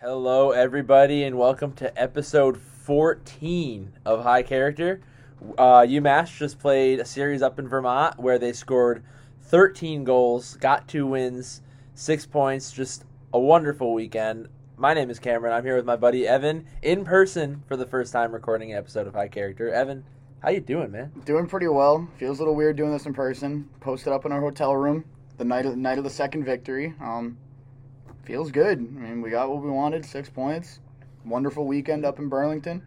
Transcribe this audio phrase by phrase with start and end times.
[0.00, 5.00] Hello, everybody, and welcome to episode 14 of High Character.
[5.58, 9.02] Uh, UMass just played a series up in Vermont where they scored
[9.46, 11.62] 13 goals, got two wins,
[11.96, 12.70] six points.
[12.70, 14.46] Just a wonderful weekend.
[14.76, 15.52] My name is Cameron.
[15.52, 19.08] I'm here with my buddy Evin in person for the first time recording an episode
[19.08, 19.72] of High Character.
[19.72, 20.04] Evin,
[20.44, 21.10] how you doing, man?
[21.24, 22.06] Doing pretty well.
[22.18, 23.68] Feels a little weird doing this in person.
[23.80, 25.04] Posted up in our hotel room
[25.38, 26.94] the night of, night of the second victory.
[27.00, 27.36] Um,
[28.28, 28.78] feels good.
[28.78, 30.04] I mean, we got what we wanted.
[30.04, 30.80] Six points.
[31.24, 32.82] Wonderful weekend up in Burlington.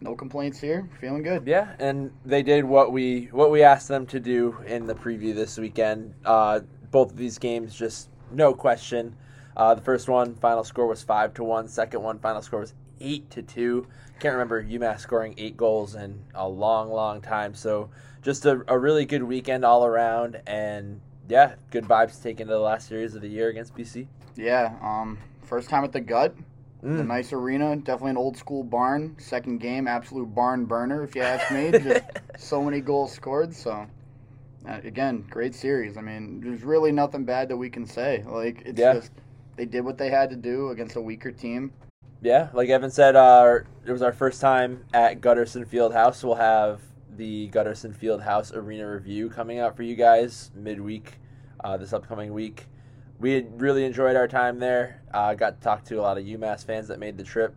[0.00, 0.88] No complaints here.
[0.98, 1.46] Feeling good.
[1.46, 5.34] Yeah, and they did what we what we asked them to do in the preview
[5.34, 6.14] this weekend.
[6.24, 6.60] Uh,
[6.90, 9.14] both of these games, just no question.
[9.56, 11.68] Uh, the first one, final score was five to one.
[11.68, 13.86] Second one, final score was eight to two.
[14.20, 17.54] Can't remember UMass scoring eight goals in a long, long time.
[17.54, 17.90] So
[18.22, 22.58] just a, a really good weekend all around, and yeah, good vibes taken to the
[22.58, 24.06] last series of the year against BC.
[24.38, 24.76] Yeah.
[24.80, 26.34] Um, first time at the gut.
[26.80, 27.06] The Mm.
[27.08, 29.16] nice arena, definitely an old school barn.
[29.18, 31.72] Second game, absolute barn burner, if you ask me.
[31.72, 32.04] Just
[32.38, 33.52] so many goals scored.
[33.52, 33.86] So,
[34.64, 35.96] uh, again, great series.
[35.96, 38.22] I mean, there's really nothing bad that we can say.
[38.24, 38.94] Like, it's Yeah.
[38.94, 39.10] just
[39.56, 41.72] they did what they had to do against a weaker team.
[42.22, 46.22] Yeah, like Evin said, uh, it was our first time at Gutterson Field House.
[46.22, 46.80] We'll have
[47.16, 51.18] the Gutterson Field House Arena review coming out for you guys midweek,
[51.64, 52.68] uh, this upcoming week.
[53.18, 55.02] We had really enjoyed our time there.
[55.12, 57.56] Uh, got to talk to a lot of UMass fans that made the trip.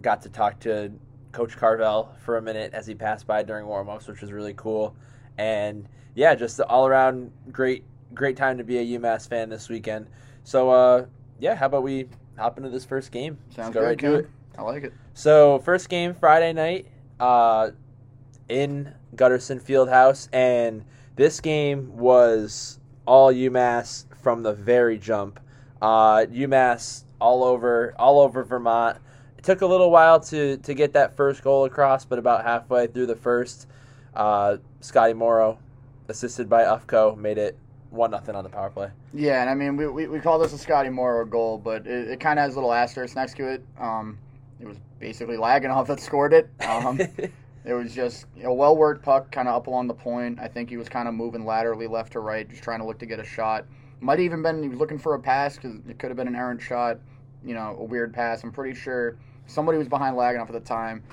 [0.00, 0.92] Got to talk to
[1.32, 4.94] Coach Carvel for a minute as he passed by during warm-ups, which was really cool.
[5.38, 10.06] And yeah, just an all-around great, great time to be a UMass fan this weekend.
[10.44, 11.06] So uh,
[11.40, 13.38] yeah, how about we hop into this first game?
[13.46, 14.30] Let's Sounds go good, right to it.
[14.58, 14.92] I like it.
[15.14, 16.86] So first game Friday night,
[17.18, 17.70] uh,
[18.48, 20.84] in Gutterson Fieldhouse, and
[21.16, 25.40] this game was all UMass from the very jump.
[25.80, 28.98] Uh, UMass all over all over Vermont.
[29.38, 32.86] It took a little while to to get that first goal across, but about halfway
[32.86, 33.66] through the first,
[34.14, 35.58] uh, Scotty Morrow,
[36.08, 37.58] assisted by Ufko, made it
[37.90, 38.90] one nothing on the power play.
[39.12, 42.08] Yeah, and I mean, we, we, we call this a Scotty Morrow goal, but it,
[42.08, 43.64] it kind of has a little asterisk next to it.
[43.78, 44.18] Um,
[44.60, 46.48] it was basically Lagunov that scored it.
[46.68, 47.00] Um,
[47.64, 50.38] it was just a well worked puck, kind of up along the point.
[50.40, 52.98] I think he was kind of moving laterally left to right, just trying to look
[52.98, 53.66] to get a shot.
[54.00, 56.26] Might have even been he was looking for a pass because it could have been
[56.26, 56.98] an errant shot,
[57.44, 58.42] you know, a weird pass.
[58.42, 61.04] I'm pretty sure somebody was behind Lagunov at the time,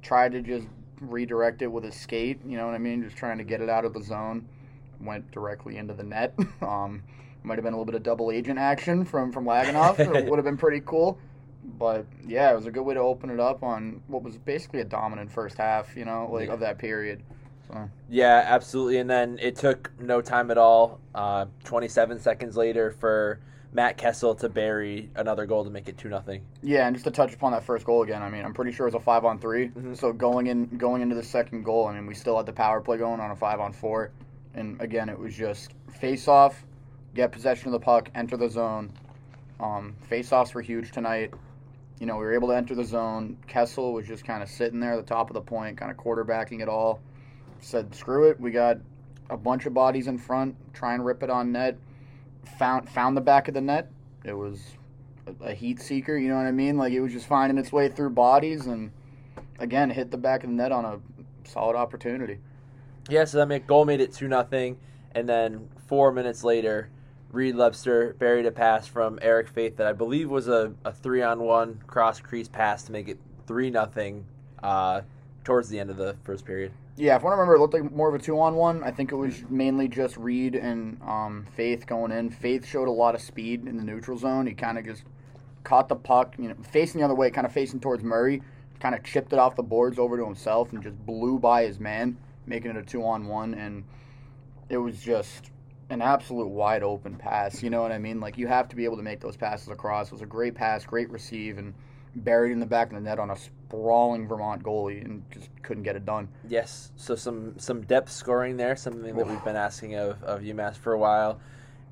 [0.00, 0.66] tried to just
[1.00, 2.40] redirect it with his skate.
[2.46, 3.02] You know what I mean?
[3.02, 4.48] Just trying to get it out of the zone.
[5.00, 6.34] Went directly into the net.
[6.62, 7.02] Um,
[7.44, 9.98] might have been a little bit of double agent action from from Lagunov.
[10.00, 11.18] it would have been pretty cool.
[11.76, 14.80] But yeah, it was a good way to open it up on what was basically
[14.80, 16.54] a dominant first half, you know, like Yeah.
[16.54, 17.22] of that period.
[17.68, 18.98] So Yeah, absolutely.
[18.98, 21.00] And then it took no time at all.
[21.14, 23.40] Uh, 27 seconds later for
[23.72, 26.40] Matt Kessel to bury another goal to make it two nothing.
[26.62, 28.86] yeah, and just to touch upon that first goal again, I mean, I'm pretty sure
[28.86, 29.94] it was a five on 3 Mhm.
[29.96, 32.80] So going in going into the second goal, I mean, we still had the power
[32.80, 34.10] play going on a five on four,
[34.54, 36.64] and again, it was just face off,
[37.14, 38.90] get possession of the puck, enter the zone.
[39.60, 41.34] Um, face offs were huge tonight.
[42.00, 43.36] You know, we were able to enter the zone.
[43.46, 45.96] Kessel was just kind of sitting there at the top of the point, kind of
[45.96, 47.00] quarterbacking it all.
[47.60, 48.40] Said, screw it.
[48.40, 48.78] We got
[49.30, 50.54] a bunch of bodies in front.
[50.72, 51.76] Try and rip it on net.
[52.58, 53.90] Found found the back of the net.
[54.24, 54.60] It was
[55.26, 56.16] a, a heat seeker.
[56.16, 56.76] You know what I mean?
[56.76, 58.92] Like it was just finding its way through bodies and
[59.58, 61.00] again hit the back of the net on a
[61.44, 62.38] solid opportunity.
[63.08, 64.78] Yeah, so that goal made it two nothing,
[65.12, 66.90] and then four minutes later,
[67.30, 71.22] Reed Lebster buried a pass from Eric Faith that I believe was a, a three
[71.22, 74.24] on one cross crease pass to make it three nothing
[74.62, 75.02] uh,
[75.44, 76.72] towards the end of the first period.
[76.96, 78.82] Yeah, if I remember, it looked like more of a two on one.
[78.82, 82.30] I think it was mainly just Reed and um, Faith going in.
[82.30, 84.46] Faith showed a lot of speed in the neutral zone.
[84.46, 85.04] He kind of just
[85.64, 88.42] caught the puck, you know, facing the other way, kind of facing towards Murray,
[88.80, 91.78] kind of chipped it off the boards over to himself and just blew by his
[91.78, 92.16] man,
[92.46, 93.54] making it a two on one.
[93.54, 93.84] And
[94.68, 95.50] it was just
[95.90, 97.62] an absolute wide open pass.
[97.62, 98.20] You know what I mean?
[98.20, 100.08] Like you have to be able to make those passes across.
[100.08, 101.74] It was a great pass, great receive, and
[102.14, 105.82] buried in the back of the net on a sprawling Vermont goalie and just couldn't
[105.82, 106.28] get it done.
[106.48, 110.76] Yes, so some some depth scoring there, something that we've been asking of, of UMass
[110.76, 111.40] for a while,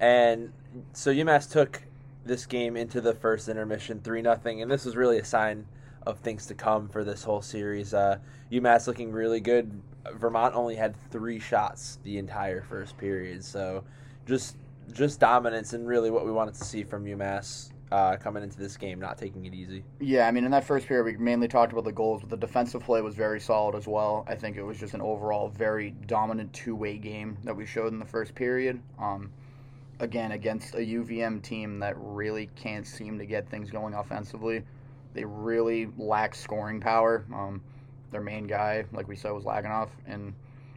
[0.01, 0.53] and
[0.93, 1.83] so UMass took
[2.25, 5.67] this game into the first intermission three nothing, and this was really a sign
[6.07, 7.93] of things to come for this whole series.
[7.93, 8.19] Uh,
[8.51, 9.81] UMass looking really good.
[10.15, 13.85] Vermont only had three shots the entire first period, so
[14.27, 14.57] just
[14.93, 18.77] just dominance and really what we wanted to see from UMass uh, coming into this
[18.77, 19.85] game, not taking it easy.
[20.01, 22.37] Yeah, I mean, in that first period, we mainly talked about the goals, but the
[22.37, 24.25] defensive play was very solid as well.
[24.29, 27.93] I think it was just an overall very dominant two way game that we showed
[27.93, 28.81] in the first period.
[28.99, 29.31] Um,
[30.01, 34.65] again, against a UVM team that really can't seem to get things going offensively.
[35.15, 37.25] they really lack scoring power.
[37.33, 37.63] Um,
[38.11, 40.35] their main guy, like we said, was Lagunov, and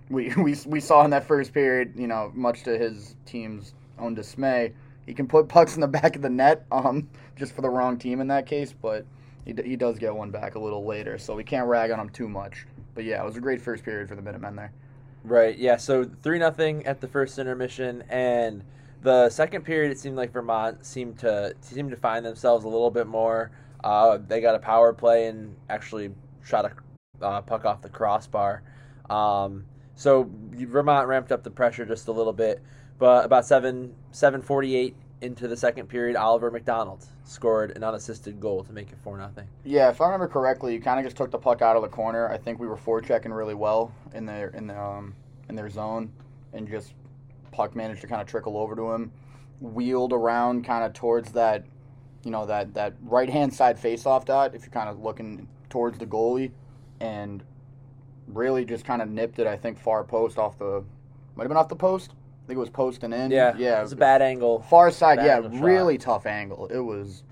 [0.10, 4.14] we, we we saw in that first period, you know, much to his team's own
[4.14, 4.74] dismay,
[5.06, 7.98] he can put pucks in the back of the net, um, just for the wrong
[7.98, 9.06] team in that case, but
[9.46, 12.10] he, he does get one back a little later, so we can't rag on him
[12.10, 12.66] too much.
[12.94, 14.72] But yeah, it was a great first period for the Minutemen there.
[15.24, 15.58] Right.
[15.58, 15.78] Yeah.
[15.78, 18.64] So three nothing at the first intermission, and
[19.02, 22.92] the second period, it seemed like Vermont seemed to seemed to find themselves a little
[22.92, 23.52] bit more.
[23.84, 26.12] Uh, they got a power play and actually
[26.44, 26.72] shot a
[27.22, 28.64] uh, puck off the crossbar.
[29.10, 32.62] Um, so Vermont ramped up the pressure just a little bit,
[32.98, 38.40] but about seven seven forty eight into the second period, Oliver McDonald scored an unassisted
[38.40, 39.48] goal to make it four nothing.
[39.66, 41.90] Yeah, if I remember correctly, you kind of just took the puck out of the
[41.90, 42.30] corner.
[42.30, 45.16] I think we were forechecking really well in their in the um,
[45.50, 46.12] in their zone,
[46.54, 46.94] and just
[47.52, 49.12] puck managed to kind of trickle over to him,
[49.60, 51.66] wheeled around kind of towards that,
[52.24, 54.56] you know that that right hand side face off dot.
[54.56, 56.52] If you're kind of looking towards the goalie,
[57.00, 57.44] and
[58.28, 59.48] really just kind of nipped it.
[59.48, 60.84] I think far post off the
[61.36, 62.12] might have been off the post.
[62.12, 63.32] I think it was post and in.
[63.32, 63.80] Yeah, yeah.
[63.80, 64.62] It was a bad angle.
[64.64, 65.62] Far side, yeah, angle shot.
[65.64, 66.68] really tough angle.
[66.68, 67.24] It was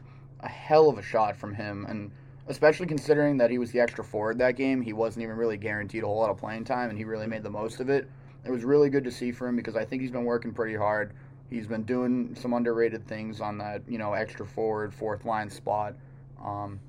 [0.41, 2.11] a hell of a shot from him, and
[2.47, 6.03] especially considering that he was the extra forward that game, he wasn't even really guaranteed
[6.03, 8.09] a whole lot of playing time, and he really made the most of it.
[8.45, 10.75] It was really good to see for him because I think he's been working pretty
[10.75, 11.13] hard.
[11.49, 15.95] He's been doing some underrated things on that, you know, extra forward, fourth line spot.
[16.43, 16.79] Um,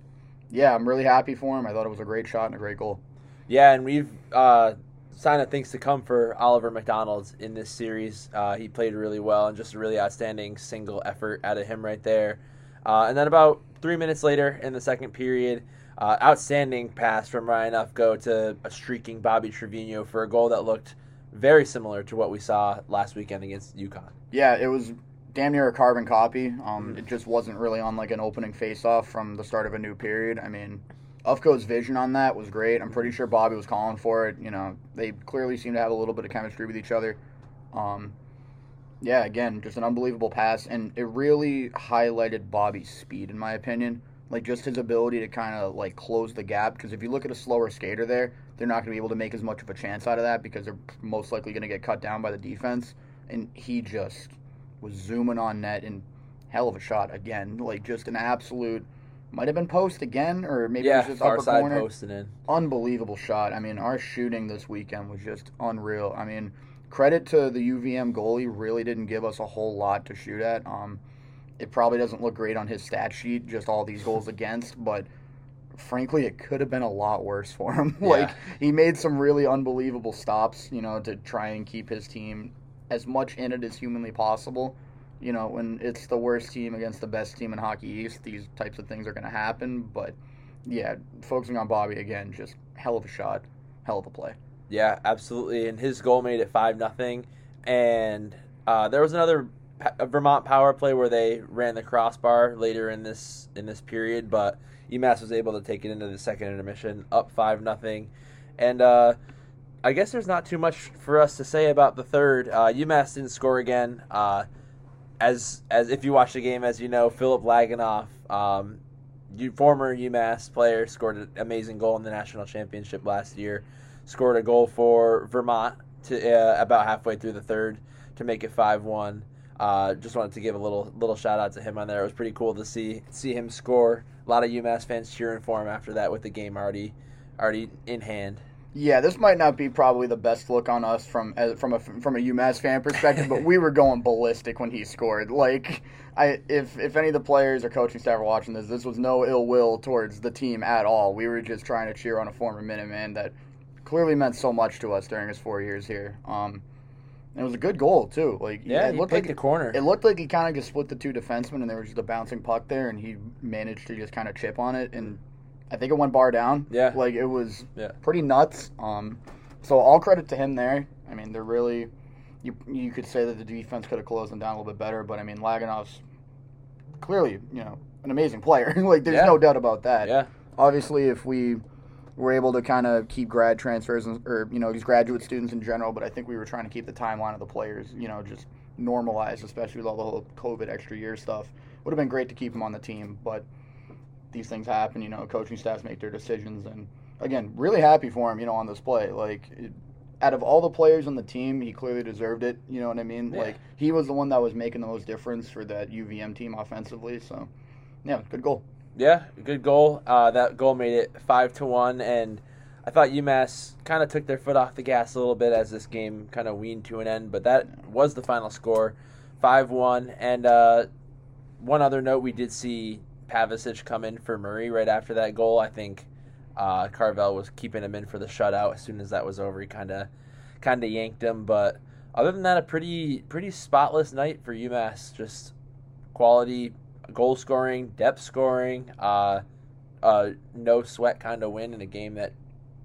[0.50, 1.66] yeah, I'm really happy for him.
[1.66, 3.00] I thought it was a great shot and a great goal.
[3.48, 4.74] Yeah, and we've uh,
[5.18, 8.28] sign of things to come for Oliver McDonald in this series.
[8.32, 11.84] Uh, he played really well and just a really outstanding single effort out of him
[11.84, 12.38] right there.
[12.86, 15.64] Uh, and then about three minutes later in the second period,
[15.98, 20.64] uh, outstanding pass from Ryan Ufko to a streaking Bobby Trivigno for a goal that
[20.64, 20.94] looked
[21.32, 24.10] very similar to what we saw last weekend against UConn.
[24.30, 24.92] Yeah, it was
[25.38, 26.48] damn near a carbon copy.
[26.64, 26.98] Um, Mhm.
[26.98, 29.94] It just wasn't really on like an opening face-off from the start of a new
[29.94, 30.40] period.
[30.40, 30.80] I mean,
[31.24, 32.82] Ufko's vision on that was great.
[32.82, 34.36] I'm pretty sure Bobby was calling for it.
[34.40, 37.16] You know, they clearly seem to have a little bit of chemistry with each other.
[37.72, 38.14] Um,
[39.00, 44.02] yeah, again, just an unbelievable pass, and it really highlighted Bobby's speed, in my opinion.
[44.30, 46.74] Like just his ability to kind of like close the gap.
[46.74, 49.10] Because if you look at a slower skater there, they're not going to be able
[49.10, 51.62] to make as much of a chance out of that because they're most likely going
[51.62, 52.96] to get cut down by the defense.
[53.30, 54.30] And he just
[54.80, 56.02] was zooming on net and
[56.48, 57.56] hell of a shot again.
[57.58, 58.84] Like just an absolute.
[59.30, 61.80] Might have been post again, or maybe it yeah, was just far upper side corner
[61.80, 62.28] posting in.
[62.48, 63.52] unbelievable shot.
[63.52, 66.14] I mean, our shooting this weekend was just unreal.
[66.16, 66.50] I mean,
[66.88, 70.66] credit to the UVM goalie, really didn't give us a whole lot to shoot at.
[70.66, 70.98] Um,
[71.58, 75.04] it probably doesn't look great on his stat sheet, just all these goals against, but
[75.76, 77.96] frankly, it could have been a lot worse for him.
[78.00, 78.34] like, Yeah.
[78.60, 82.52] he made some really unbelievable stops, you know, to try and keep his team
[82.90, 84.74] as much in it as humanly possible.
[85.20, 88.48] You know, when it's the worst team against the best team in Hockey East, these
[88.56, 90.14] types of things are going to happen, but
[90.66, 93.42] yeah, focusing on Bobby again, just hell of a shot,
[93.84, 94.34] hell of a play.
[94.68, 95.68] Yeah, absolutely.
[95.68, 97.26] And his goal made it five nothing.
[97.64, 98.36] And
[98.66, 99.48] uh, there was another
[100.00, 104.58] Vermont power play where they ran the crossbar later in this in this period, but
[104.90, 108.10] UMass was able to take it into the second intermission, up five nothing.
[108.58, 109.14] And uh,
[109.82, 112.48] I guess there's not too much for us to say about the third.
[112.48, 114.02] Uh, UMass didn't score again.
[114.10, 114.44] Uh,
[115.20, 118.80] as as if you watch the game, as you know, Philip Lagunov, um,
[119.54, 123.64] former UMass player, scored an amazing goal in the national championship last year.
[124.04, 127.78] Scored a goal for Vermont to uh, about halfway through the third
[128.16, 129.24] to make it five one.
[129.60, 132.00] Uh, just wanted to give a little little shout out to him on there.
[132.00, 134.04] It was pretty cool to see see him score.
[134.26, 136.94] A lot of UMass fans cheering for him after that with the game already
[137.38, 138.40] already in hand.
[138.74, 142.16] Yeah, this might not be probably the best look on us from from a from
[142.16, 145.30] a UMass fan perspective, but we were going ballistic when he scored.
[145.30, 145.82] Like,
[146.16, 148.98] I if if any of the players or coaching staff are watching this, this was
[148.98, 151.14] no ill will towards the team at all.
[151.14, 153.32] We were just trying to cheer on a former Minuteman that
[153.84, 156.18] clearly meant so much to us during his four years here.
[156.26, 156.62] Um,
[157.34, 158.36] and it was a good goal too.
[158.40, 159.72] Like, Yeah, it he looked like the corner.
[159.74, 161.98] It looked like he kind of just split the two defensemen, and there was just
[161.98, 165.18] a bouncing puck there, and he managed to just kind of chip on it, and
[165.70, 166.66] I think it went bar down.
[166.70, 166.92] Yeah.
[166.94, 167.92] like it was Yeah.
[168.02, 168.70] pretty nuts.
[168.78, 169.18] Um,
[169.62, 170.86] so all credit to him there.
[171.10, 171.88] I mean, they're really
[172.42, 174.78] you you could say that the defense could have closed them down a little bit
[174.78, 176.00] better, but I mean, Lagunov's
[177.00, 178.72] clearly you know an amazing player.
[178.76, 179.26] like there's Yeah.
[179.26, 180.08] no doubt about that.
[180.08, 181.56] yeah, Obviously, if we
[182.16, 185.52] were able to kind of keep grad transfers and, or you know these graduate students
[185.52, 187.88] in general, but I think we were trying to keep the timeline of the players
[187.96, 188.46] you know just
[188.76, 191.48] normalized, especially with all the whole COVID extra year stuff.
[191.84, 193.44] Would have been great to keep him on the team, but
[194.38, 195.02] these things happen.
[195.02, 196.86] You know, coaching staffs make their decisions, and
[197.20, 198.40] again, really happy for him.
[198.40, 199.50] You know, on this play, like.
[199.56, 199.72] It,
[200.20, 202.58] out of all the players on the team, he clearly deserved it.
[202.68, 203.32] You know what I mean?
[203.32, 203.40] Yeah.
[203.40, 206.54] Like he was the one that was making the most difference for that UVM team
[206.54, 207.20] offensively.
[207.20, 207.48] So,
[208.04, 208.62] yeah, good goal.
[208.96, 210.02] Yeah, good goal.
[210.06, 212.40] Uh, that goal made it five to one, and
[212.84, 215.70] I thought UMass kind of took their foot off the gas a little bit as
[215.70, 217.30] this game kind of weaned to an end.
[217.30, 218.94] But that was the final score,
[219.40, 220.10] five one.
[220.18, 220.86] And uh,
[221.60, 225.58] one other note, we did see Pavicic come in for Murray right after that goal.
[225.58, 226.06] I think
[226.56, 228.74] uh, Carvel was keeping him in for the shutout.
[228.74, 230.08] As soon as that was over, he kind of
[230.60, 231.44] kind of yanked him.
[231.44, 231.78] But
[232.14, 235.14] other than that, a pretty pretty spotless night for UMass.
[235.14, 235.54] Just
[236.14, 236.72] quality
[237.12, 239.40] goal scoring, depth scoring, uh,
[240.02, 242.32] uh, no sweat kind of win in a game that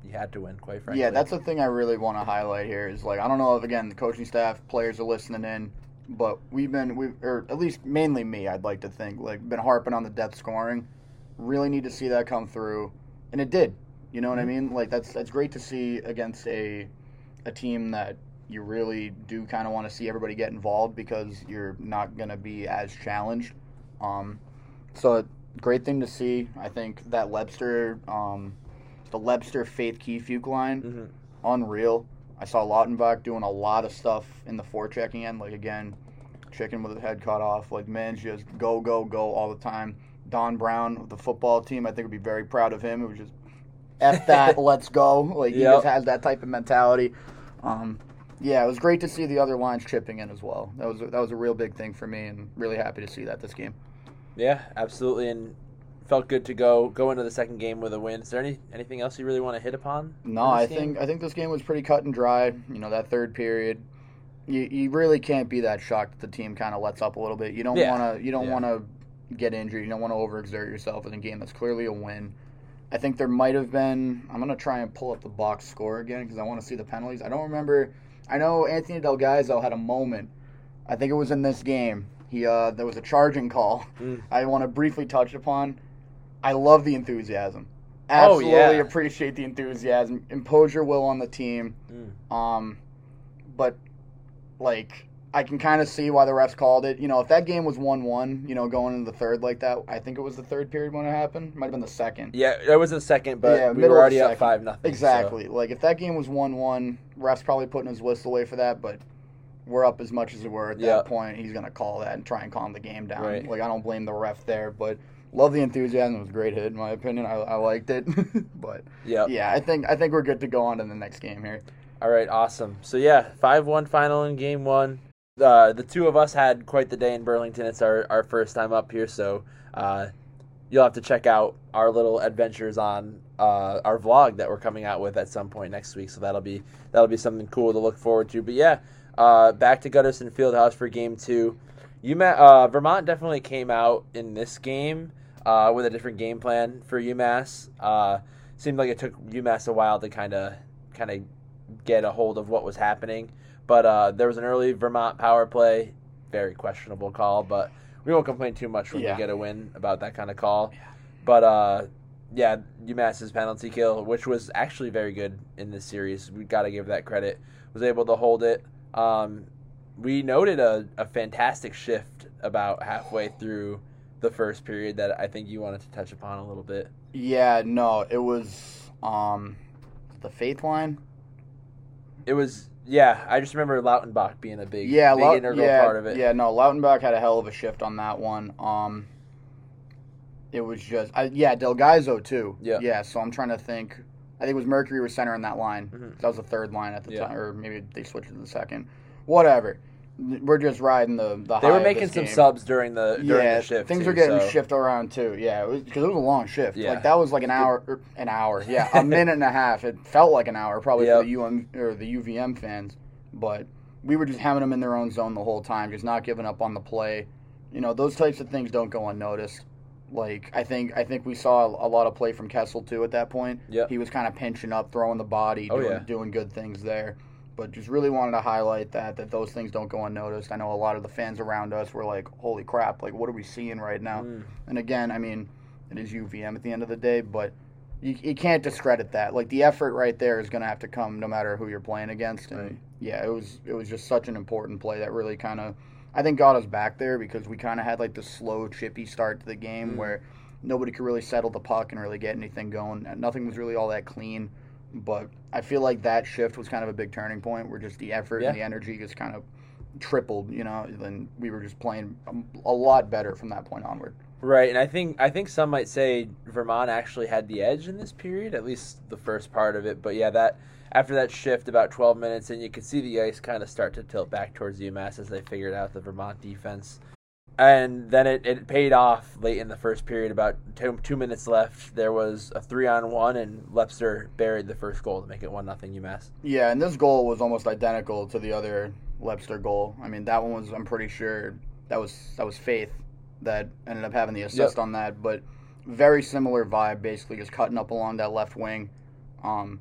[0.03, 0.57] you had to win.
[0.57, 3.27] Quite frankly, Yeah, that's the thing I really want to highlight here is like I
[3.27, 5.71] don't know if again the coaching staff, players are listening in,
[6.09, 9.59] but we've been we or at least mainly me, I'd like to think like been
[9.59, 10.87] harping on the depth scoring.
[11.37, 12.91] Really need to see that come through,
[13.31, 13.75] and it did.
[14.11, 14.73] You know what I mean?
[14.73, 16.87] Like that's that's great to see against a
[17.45, 18.17] a team that
[18.49, 22.29] you really do kind of want to see everybody get involved because you're not going
[22.29, 23.53] to be as challenged.
[23.99, 24.39] Um,
[24.93, 25.25] so
[25.59, 26.49] great thing to see.
[26.59, 28.55] I think that Lebster, um,
[29.11, 31.09] the Lebster Faith Kiefiuk line, Mhm.
[31.43, 32.05] unreal.
[32.39, 35.39] I saw Lautenbach doing a lot of stuff in the forechecking end.
[35.39, 35.95] Like again,
[36.51, 37.71] chicken with his head cut off.
[37.71, 39.95] Like man, just go go go all the time.
[40.29, 43.03] Don Brown, with the football team, I think would be very proud of him.
[43.03, 43.33] It was just
[44.01, 45.21] f that, let's go.
[45.21, 45.71] Like he Yep.
[45.71, 47.13] just has that type of mentality.
[47.61, 47.99] Um,
[48.41, 50.73] yeah, it was great to see the other lines chipping in as well.
[50.77, 53.23] That was that was a real big thing for me, and really happy to see
[53.25, 53.73] that this game.
[54.35, 55.55] Yeah, absolutely, and
[56.13, 58.21] felt good to go go into the second game with a win.
[58.21, 60.13] Is there any anything else you really want to hit upon?
[60.23, 60.77] No, I game?
[60.77, 62.53] think I think this game was pretty cut and dry.
[62.71, 63.81] You know, that third period,
[64.45, 67.19] you, you really can't be that shocked that the team kind of lets up a
[67.19, 67.55] little bit.
[67.55, 67.89] You don't Yeah.
[67.97, 68.53] want to you don't Yeah.
[68.53, 68.83] want to
[69.37, 69.83] get injured.
[69.83, 72.31] You don't want to overexert yourself in a game that's clearly a win.
[72.91, 74.21] I think there might have been.
[74.31, 76.75] I'm gonna try and pull up the box score again because I want to see
[76.75, 77.23] the penalties.
[77.23, 77.91] I don't remember.
[78.29, 80.29] I know Anthony Del Gaizo had a moment.
[80.87, 82.05] I think it was in this game.
[82.29, 83.85] He uh, there was a charging call.
[83.99, 84.21] Mm.
[84.29, 85.79] I want to briefly touch upon.
[86.43, 87.67] I love the enthusiasm.
[88.09, 88.69] Oh, Absolutely yeah.
[88.81, 90.25] appreciate the enthusiasm.
[90.29, 91.75] Impose your will on the team.
[91.91, 92.35] Mm.
[92.35, 92.77] Um,
[93.55, 93.77] but
[94.59, 96.99] like I can kind of see why the refs called it.
[96.99, 99.79] You know, if that game was one-one, you know, going into the third like that,
[99.87, 101.55] I think it was the third period when it happened.
[101.55, 102.35] Might have been the second.
[102.35, 104.89] Yeah, it was the second, but Yeah, we were already up five nothing.
[104.91, 105.47] Exactly.
[105.47, 108.99] Like if that game was one-one, refs probably putting his whistle away for that, but.
[109.65, 111.01] We're up as much as we were at that Yeah.
[111.03, 111.37] point.
[111.37, 113.23] He's gonna call that and try and calm the game down.
[113.23, 113.47] Right.
[113.47, 114.97] Like I don't blame the ref there, but
[115.33, 116.15] love the enthusiasm.
[116.15, 117.25] It was a great hit in my opinion.
[117.25, 118.05] I, I liked it,
[118.61, 119.29] but Yep.
[119.29, 121.61] yeah, I think I think we're good to go on to the next game here.
[122.01, 122.77] All right, awesome.
[122.81, 124.99] So yeah, five one final in game one.
[125.41, 127.65] Uh, the two of us had quite the day in Burlington.
[127.65, 130.07] It's our, our first time up here, so uh,
[130.69, 134.83] you'll have to check out our little adventures on uh, our vlog that we're coming
[134.85, 136.09] out with at some point next week.
[136.11, 136.61] So that'll be
[136.91, 138.43] that'll be something cool to look forward to.
[138.43, 138.79] But yeah,
[139.17, 141.57] uh, back to Gutterson Fieldhouse for game two.
[142.03, 145.11] UMass, uh, Vermont definitely came out in this game
[145.45, 147.69] uh, with a different game plan for UMass.
[147.79, 148.19] Uh,
[148.57, 150.53] seemed like it took UMass a while to kind of
[150.93, 151.21] kind of
[151.85, 153.29] get a hold of what was happening.
[153.67, 155.93] But uh, there was an early Vermont power play,
[156.31, 157.71] very questionable call, but
[158.05, 159.13] we won't complain too much when Yeah.
[159.13, 160.73] we get a win about that kind of call.
[161.25, 161.85] But uh,
[162.35, 166.71] yeah, UMass's penalty kill, which was actually very good in this series, we got to
[166.71, 167.39] give that credit,
[167.73, 168.63] was able to hold it.
[168.93, 169.45] Um,
[169.97, 173.79] we noted a, a fantastic shift about halfway through
[174.23, 176.87] the first period that I think you wanted to touch upon a little bit.
[177.13, 179.55] Yeah, no, it was um
[180.21, 180.97] the faith line.
[182.25, 183.23] It was yeah.
[183.27, 186.17] I just remember Lautenbach being a big Yeah, big integral yeah, part of it.
[186.17, 188.53] Yeah, no, Lautenbach had a hell of a shift on that one.
[188.59, 189.07] Um,
[190.53, 192.57] it was just, I, yeah, Del Gaizo too.
[192.61, 192.77] Yeah.
[192.81, 193.01] yeah.
[193.01, 193.97] So I'm trying to think.
[194.39, 195.87] I think it was Mercuri was center on that line.
[195.93, 196.19] Mhm.
[196.19, 197.27] That was the third line at the Yeah.
[197.27, 198.87] time, or maybe they switched to the second.
[199.25, 199.79] Whatever.
[200.19, 201.59] We're just riding the the.
[201.59, 202.33] They were making some game.
[202.33, 203.87] subs during the during yeah, the shift.
[203.87, 205.35] things too, were getting so- shifted around too.
[205.39, 206.77] Yeah, because it, was a long shift.
[206.77, 206.91] Yeah.
[206.93, 208.63] Like that was like an hour, er, an hour.
[208.67, 209.83] Yeah, a minute and a half.
[209.83, 211.21] It felt like an hour, probably Yep.
[211.21, 212.95] for the UM or the UVM fans.
[213.33, 213.65] But
[214.03, 216.45] we were just having them in their own zone the whole time, just not giving
[216.45, 217.25] up on the play.
[217.71, 219.61] You know, those types of things don't go unnoticed.
[220.11, 223.09] Like I think I think we saw a lot of play from Kessel too at
[223.11, 223.59] that point.
[223.67, 225.99] Yeah, He was kind of pinching up, throwing the body, Oh, doing, yeah.
[225.99, 227.17] doing good things there.
[227.55, 230.51] But just really wanted to highlight that that those things don't go unnoticed.
[230.51, 233.03] I know a lot of the fans around us were like, "Holy crap!
[233.03, 234.43] Like, what are we seeing right now?" Mm.
[234.67, 235.47] And again, I mean,
[235.91, 237.53] it is UVM at the end of the day, but
[238.01, 239.33] you, you can't discredit that.
[239.35, 241.79] Like the effort right there is going to have to come no matter who you're
[241.79, 242.51] playing against.
[242.51, 242.75] And Right.
[242.99, 245.75] yeah, it was it was just such an important play that really kind of
[246.15, 249.05] I think got us back there because we kind of had like the slow, chippy
[249.05, 249.97] start to the game Mm.
[249.97, 250.21] where
[250.63, 253.05] nobody could really settle the puck and really get anything going.
[253.17, 254.49] Nothing was really all that clean.
[254.93, 257.97] But I feel like that shift was kind of a big turning point where just
[257.99, 258.49] the effort Yeah.
[258.49, 259.43] and the energy just kind of
[259.99, 263.85] tripled, you know, then we were just playing a, a lot better from that point
[263.85, 264.15] onward.
[264.41, 267.97] Right, and I think I think some might say Vermont actually had the edge in
[267.97, 270.01] this period, at least the first part of it.
[270.01, 270.57] But yeah, that
[270.91, 273.93] after that shift, about 12 minutes, and you could see the ice kind of start
[273.93, 276.99] to tilt back towards UMass as they figured out the Vermont defense.
[277.57, 280.31] And then it, it paid off late in the first period.
[280.31, 284.73] About two, two minutes left, there was a three on one, and Lebster buried the
[284.75, 286.29] first goal to make it one nothing UMass.
[286.41, 288.91] Yeah, and this goal was almost identical to the other
[289.21, 289.95] Lebster goal.
[290.01, 291.53] I mean, that one was I'm pretty sure
[291.89, 292.91] that was that was Faith
[293.43, 294.79] that ended up having the assist Yep.
[294.81, 295.43] on that, but
[295.85, 298.89] very similar vibe, basically just cutting up along that left wing.
[299.43, 299.79] Um,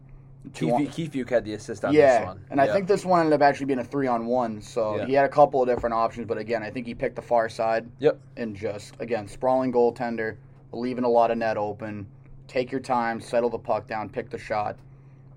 [0.53, 2.45] Keith, Keith had the assist on yeah, this one.
[2.51, 2.73] and I Yeah.
[2.73, 4.61] think this one ended up actually being a three on one.
[4.61, 5.07] So Yeah.
[5.07, 7.49] he had a couple of different options, but again, I think he picked the far
[7.49, 7.89] side.
[8.01, 8.19] Yep.
[8.37, 10.37] And just again, sprawling goaltender,
[10.73, 12.07] leaving a lot of net open.
[12.49, 14.77] Take your time, settle the puck down, pick the shot,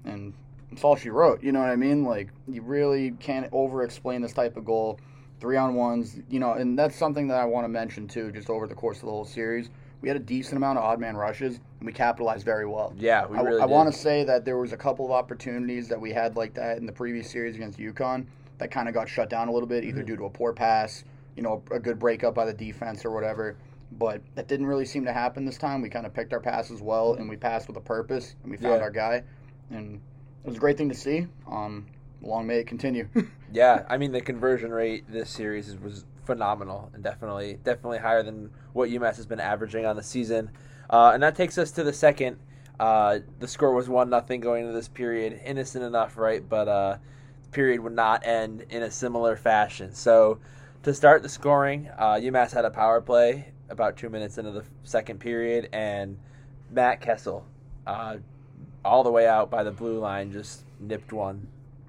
[0.05, 0.33] and
[0.69, 1.41] that's all she wrote.
[1.43, 2.03] You know what I mean?
[2.03, 4.99] Like you really can't over explain this type of goal.
[5.39, 8.31] Three on ones, you know, and that's something that I want to mention too.
[8.31, 9.69] Just over the course of the whole series,
[10.01, 12.93] we had a decent amount of odd man rushes, and we capitalized very well.
[12.97, 15.87] Yeah, we I, really I want to say that there was a couple of opportunities
[15.89, 18.25] that we had like that in the previous series against UConn
[18.57, 20.05] that kind of got shut down a little bit, either Mm-hmm.
[20.07, 21.03] due to a poor pass,
[21.35, 23.57] you know, a good breakup by the defense or whatever.
[23.91, 25.81] But that didn't really seem to happen this time.
[25.81, 28.57] We kind of picked our passes well, and we passed with a purpose, and we
[28.57, 28.81] found Yeah.
[28.81, 29.23] our guy,
[29.69, 29.95] and
[30.43, 31.27] it was a great thing to see.
[31.49, 31.85] Um,
[32.21, 33.07] long may it continue.
[33.53, 38.51] Yeah, I mean the conversion rate this series was phenomenal and definitely definitely higher than
[38.73, 40.51] what UMass has been averaging on the season.
[40.89, 42.37] Uh, and that takes us to the second.
[42.79, 45.39] Uh, the score was one nothing going into this period.
[45.45, 46.47] Innocent enough, right?
[46.47, 46.97] But uh,
[47.43, 49.93] the period would not end in a similar fashion.
[49.93, 50.39] So
[50.83, 54.63] to start the scoring, uh, UMass had a power play about two minutes into the
[54.83, 56.19] second period, and
[56.69, 57.45] Matt Kessel,
[57.87, 58.17] uh,
[58.83, 61.47] all the way out by the blue line, just nipped one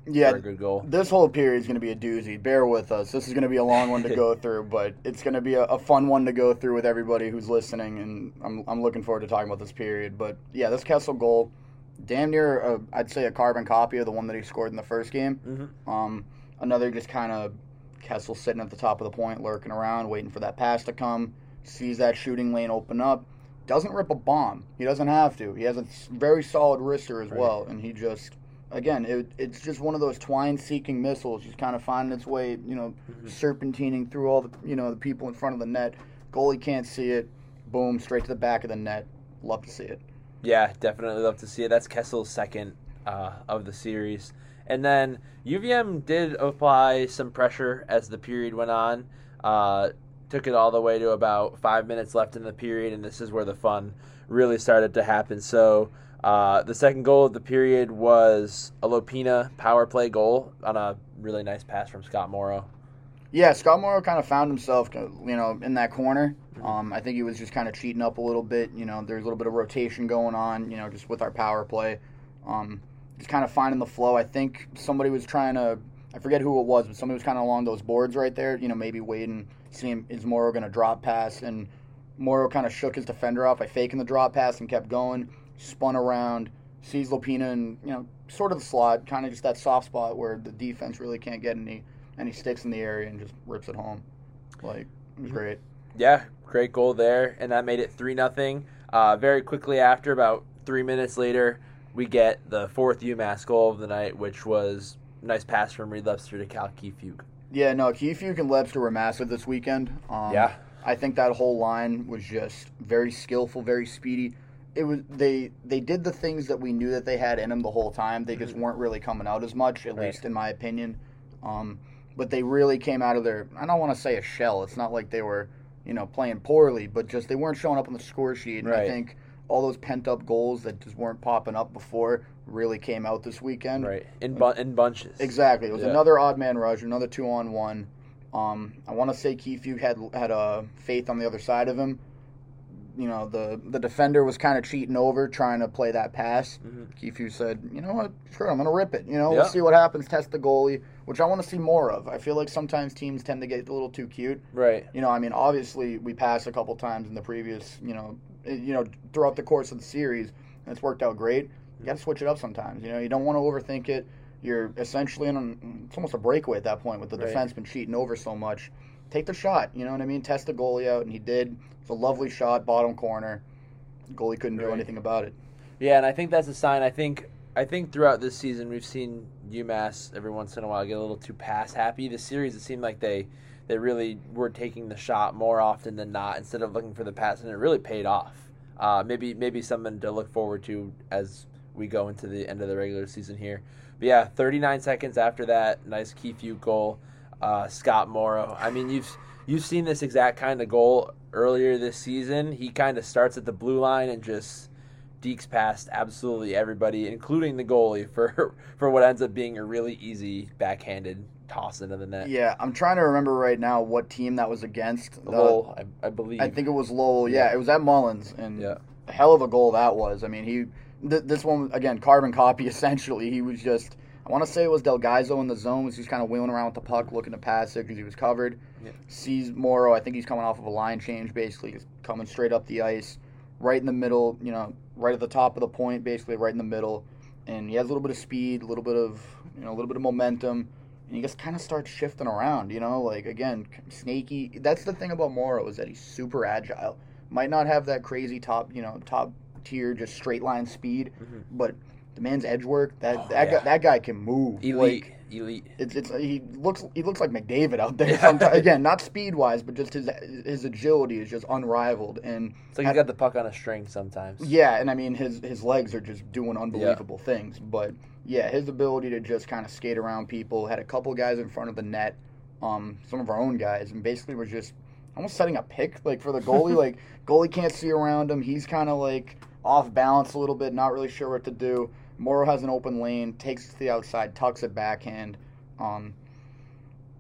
[0.09, 0.85] yeah, for a good goal.
[0.87, 2.41] this whole period is going to be a doozy.
[2.43, 3.11] Bear with us.
[3.13, 5.41] This is going to be a long one to go through, but it's going to
[5.41, 8.83] be a, a fun one to go through with everybody who's listening, and I'm, I'm
[8.83, 10.17] looking forward to talking about this period.
[10.17, 11.51] But yeah, this Kessel goal,
[12.05, 14.76] damn near, a, I'd say a carbon copy of the one that he scored in
[14.76, 15.41] the first game.
[15.87, 15.91] Mhm.
[15.93, 16.25] Um,
[16.61, 17.52] another just kind of
[18.02, 20.93] Kessel sitting at the top of the point, lurking around, waiting for that pass to
[20.93, 21.35] come.
[21.65, 23.25] Sees that shooting lane open up.
[23.67, 24.63] Doesn't rip a bomb.
[24.78, 25.52] He doesn't have to.
[25.54, 27.41] He has a very solid wrister as Right.
[27.41, 28.37] well, and he just
[28.76, 32.58] again, it, it's just one of those twine-seeking missiles, just kind of finding its way,
[32.67, 33.28] you know, Mhm.
[33.30, 35.95] serpentining through all the, you know, the people in front of the net.
[36.32, 37.28] Goalie can't see it.
[37.73, 39.06] Boom, straight to the back of the net.
[39.43, 40.00] Love to see it.
[40.43, 41.69] Yeah, definitely love to see it.
[41.69, 42.75] That's Kessel's second
[43.06, 44.32] uh, of the series.
[44.67, 49.06] And then UVM did apply some pressure as the period went on.
[49.43, 49.91] Uh,
[50.28, 53.21] took it all the way to about five minutes left in the period, and this
[53.21, 53.95] is where the fun
[54.28, 55.41] really started to happen.
[55.41, 55.89] So
[56.25, 60.97] uh, the second goal of the period was a Lopina power play goal on a
[61.21, 62.65] really nice pass from Scott Morrow.
[63.33, 66.37] Yeah, Scott Morrow kind of found himself, you know, in that corner.
[66.63, 68.71] Um, I think he was just kind of cheating up a little bit.
[68.75, 70.71] You know, there's a little bit of rotation going on.
[70.71, 71.99] You know, just with our power play,
[72.47, 72.81] um,
[73.19, 74.17] just kind of finding the flow.
[74.17, 75.79] I think somebody was trying to,
[76.15, 78.57] I forget who it was, but somebody was kind of along those boards right there.
[78.57, 81.69] You know, maybe waiting, seeing is Morrow going to drop pass, and
[82.19, 85.29] Morrow kind of shook his defender off by faking the drop pass and kept going,
[85.58, 86.50] spun around,
[86.82, 90.16] sees Lopina and you know, sort of the slot, kind of just that soft spot
[90.16, 91.82] where the defense really can't get any
[92.19, 94.02] any sticks in the area and just rips it home.
[94.62, 95.58] Like it was great.
[95.97, 98.64] Yeah, great goal there, and that made it three nothing.
[98.92, 101.60] Uh, very quickly after, about three minutes later,
[101.95, 106.04] we get the fourth UMass goal of the night, which was nice pass from Reed
[106.04, 107.21] Lebster to Cal Kiefiuk.
[107.50, 109.90] Yeah, no, Kiefiuk and Lebster were massive this weekend.
[110.10, 110.56] Um, Yeah.
[110.84, 114.34] I think that whole line was just very skillful, very speedy.
[114.76, 117.62] It was they they did the things that we knew that they had in them
[117.62, 118.25] the whole time.
[118.25, 120.06] They just weren't really coming out as much, at Right.
[120.06, 120.99] least in my opinion.
[121.43, 121.78] Um,
[122.17, 124.62] but they really came out of their I don't want to say a shell.
[124.62, 125.49] It's not like they were
[125.86, 128.65] you know playing poorly, but just they weren't showing up on the score sheet.
[128.65, 129.17] And I think
[129.49, 133.41] all those pent up goals that just weren't popping up before really came out this
[133.41, 133.86] weekend.
[133.86, 135.19] Right in bu- in bunches.
[135.21, 135.69] Exactly.
[135.69, 135.89] It was Yeah.
[135.91, 137.86] another odd man rush, another two on one.
[138.34, 141.78] Um, I want to say Kiefiuk had had a faith on the other side of
[141.78, 141.99] him.
[142.97, 146.59] You know, the the defender was kind of cheating over, trying to play that pass.
[147.00, 148.11] Kiefiuk said, "You know what?
[148.35, 149.04] Sure, I'm gonna rip it.
[149.06, 149.41] You know, Yeah.
[149.41, 150.06] we'll see what happens.
[150.09, 152.09] Test the goalie, which I want to see more of.
[152.09, 154.41] I feel like sometimes teams tend to get a little too cute.
[154.54, 154.87] Right.
[154.95, 158.17] You know, I mean, obviously we passed a couple times in the previous, you know,
[158.47, 160.28] eh, you know, throughout the course of the series,
[160.65, 161.50] and it's worked out great.
[161.80, 162.82] You got to switch it up sometimes.
[162.82, 164.06] You know, you don't want to overthink it.
[164.43, 165.37] You're essentially in.
[165.37, 167.26] A, it's almost a breakaway at that point with the Right.
[167.26, 168.71] defense been cheating over so much.
[169.10, 169.71] Take the shot.
[169.75, 170.23] You know what I mean?
[170.23, 171.56] Test the goalie out, and he did.
[171.80, 173.42] It's a lovely shot, bottom corner.
[174.14, 175.34] Goalie couldn't do anything about it.
[175.78, 176.82] Yeah, and I think that's a sign.
[176.82, 180.84] I think I think throughout this season we've seen UMass every once in a while
[180.84, 182.08] get a little too pass happy.
[182.08, 183.28] The series it seemed like they
[183.66, 187.12] they really were taking the shot more often than not instead of looking for the
[187.12, 188.36] pass, and it really paid off.
[188.78, 192.69] Uh, maybe maybe something to look forward to as we go into the end of
[192.69, 193.62] the regular season here.
[193.99, 196.99] But yeah, 39 seconds after that, nice Keefe goal.
[197.41, 198.57] Uh, Scott Morrow.
[198.59, 199.15] I mean, you've
[199.47, 202.53] you've seen this exact kind of goal earlier this season.
[202.53, 204.71] He kind of starts at the blue line and just
[205.23, 209.95] dekes past absolutely everybody, including the goalie, for for what ends up being a really
[209.95, 212.29] easy backhanded toss into the net.
[212.29, 215.23] Yeah, I'm trying to remember right now what team that was against.
[215.25, 216.41] The- Lowell, I, I believe.
[216.41, 217.29] I think it was Lowell.
[217.29, 217.55] Yeah, Yeah.
[217.55, 218.79] it was at Mullins, and Yeah.
[219.09, 220.25] hell of a goal that was.
[220.25, 220.65] I mean, he
[221.09, 222.67] th- this one again, carbon copy.
[222.69, 223.97] Essentially, he was just.
[224.26, 225.84] I want to say it was Del Gaizo in the zone.
[225.84, 228.02] Was just kind of wheeling around with the puck, looking to pass it because he
[228.02, 228.58] was covered.
[228.84, 228.91] Yeah.
[229.08, 229.95] Sees Morrow.
[229.95, 232.82] I think he's coming off of a line change, basically, just coming straight up the
[232.82, 233.19] ice,
[233.60, 234.36] right in the middle.
[234.43, 237.04] You know, right at the top of the point, basically right in the middle.
[237.47, 239.25] And he has a little bit of speed, a little bit of
[239.56, 240.69] you know, a little bit of momentum
[241.06, 242.71] and he just kind of starts shifting around.
[242.73, 244.58] You know, like again, snaky.
[244.60, 246.99] That's the thing about Morrow is that he's super agile.
[247.30, 249.32] Might not have that crazy top, you know, top
[249.65, 251.43] tier just straight line speed, Mhm.
[251.52, 251.75] but
[252.17, 253.59] the man's edge work that Oh, that yeah.
[253.59, 254.63] guy, that guy can move.
[254.65, 255.67] elite, Like, elite.
[255.79, 258.09] it's it's he looks he looks like McDavid out there.
[258.11, 258.49] Yeah.
[258.52, 260.09] Again, not speed wise, but just his
[260.45, 262.19] his agility is just unrivaled.
[262.25, 264.41] And It's like he's got the puck on a string sometimes.
[264.41, 267.59] yeah, and I mean his his legs are just doing unbelievable things.
[267.59, 267.93] But
[268.25, 271.49] yeah, his ability to just kind of skate around people had a couple guys in
[271.49, 272.17] front of the net,
[272.63, 274.73] um, some of our own guys, and basically was just
[275.17, 276.75] almost setting a pick like for the goalie.
[276.85, 278.41] like goalie can't see around him.
[278.43, 281.91] He's kind of like off balance a little bit, not really sure what to do.
[282.19, 285.37] Morrow has an open lane, takes it to the outside, tucks it backhand.
[285.79, 286.15] Um,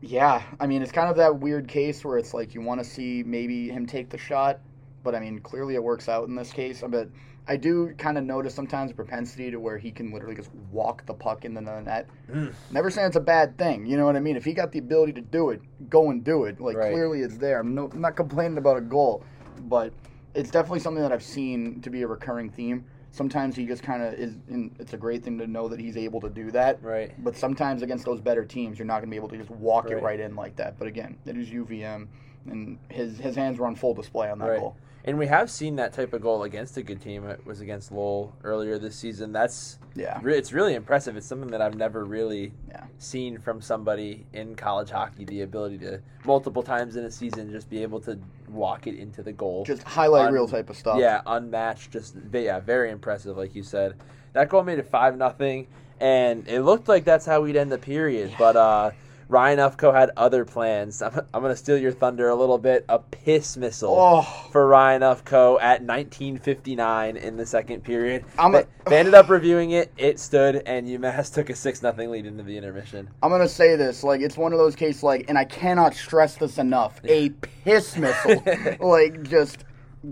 [0.00, 2.84] yeah, I mean it's kind of that weird case where it's like you want to
[2.84, 4.60] see maybe him take the shot,
[5.02, 6.82] but I mean clearly it works out in this case.
[6.86, 7.10] But
[7.48, 11.06] I do kind of notice sometimes a propensity to where he can literally just walk
[11.06, 12.08] the puck into the net.
[12.30, 12.52] Mm.
[12.72, 14.36] Never saying it's a bad thing, you know what I mean?
[14.36, 16.60] If he got the ability to do it, go and do it.
[16.60, 16.90] Like Right.
[16.90, 17.60] clearly it's there.
[17.60, 19.22] I'm, no, I'm not complaining about a goal,
[19.60, 19.92] but
[20.34, 22.84] it's definitely something that I've seen to be a recurring theme.
[23.16, 24.34] Sometimes he just kind of is.
[24.50, 26.82] In, it's a great thing to know that he's able to do that.
[26.82, 27.12] Right.
[27.24, 29.90] But sometimes against those better teams, you're not going to be able to just walk
[29.90, 30.02] it Right.
[30.02, 30.78] right in like that.
[30.78, 32.08] But again, it is UVM,
[32.50, 34.60] and his his hands were on full display on that Right.
[34.60, 34.76] goal.
[35.06, 37.24] And we have seen that type of goal against a good team.
[37.28, 39.30] It was against Lowell earlier this season.
[39.32, 40.18] That's Yeah.
[40.20, 41.16] re- it's really impressive.
[41.16, 42.82] It's something that I've never really Yeah.
[42.98, 45.24] seen from somebody in college hockey.
[45.24, 48.18] The ability to multiple times in a season just be able to
[48.50, 49.64] walk it into the goal.
[49.64, 50.98] Just highlight Un- reel type of stuff.
[50.98, 51.92] Yeah, unmatched.
[51.92, 53.36] Just yeah, very impressive.
[53.36, 53.94] Like you said,
[54.32, 55.68] that goal made it five nothing,
[56.00, 58.32] and it looked like that's how we'd end the period.
[58.36, 58.90] But uh,
[59.28, 61.02] Ryan Ufko had other plans.
[61.02, 62.84] I'm, I'm gonna steal your thunder a little bit.
[62.88, 68.24] A piss missile Oh, for Ryan Ufko at 1959 in the second period.
[68.38, 69.92] I'm a- they ended up reviewing it.
[69.96, 73.08] It stood, and UMass took a six nothing lead into the intermission.
[73.22, 74.04] I'm gonna say this.
[74.04, 75.02] Like it's one of those cases.
[75.02, 77.00] Like, and I cannot stress this enough.
[77.04, 78.42] A piss missile.
[78.80, 79.64] like just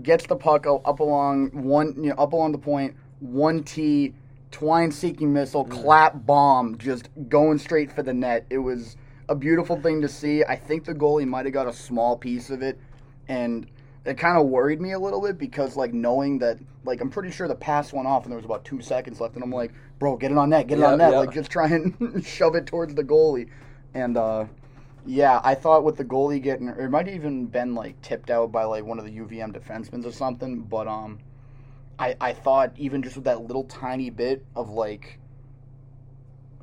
[0.03, 4.13] gets the puck up along one, you know, up along the point, one T,
[4.51, 5.71] twine seeking missile, mm.
[5.71, 8.45] clap bomb, just going straight for the net.
[8.49, 8.97] It was
[9.29, 10.43] a beautiful thing to see.
[10.43, 12.79] I think the goalie might have got a small piece of it,
[13.27, 13.67] and
[14.05, 17.31] it kind of worried me a little bit because like knowing that like I'm pretty
[17.31, 19.71] sure the pass went off and there was about two seconds left, and I'm like,
[19.99, 21.25] bro, get it on net, get it Yep, on net, yep.
[21.25, 23.49] like just try and shove it towards the goalie,
[23.93, 24.45] and uh,
[25.05, 28.51] yeah, I thought with the goalie getting, it might have even been like tipped out
[28.51, 31.19] by like one of the UVM defensemen or something, but um,
[31.99, 35.19] I I thought even just with that little tiny bit of like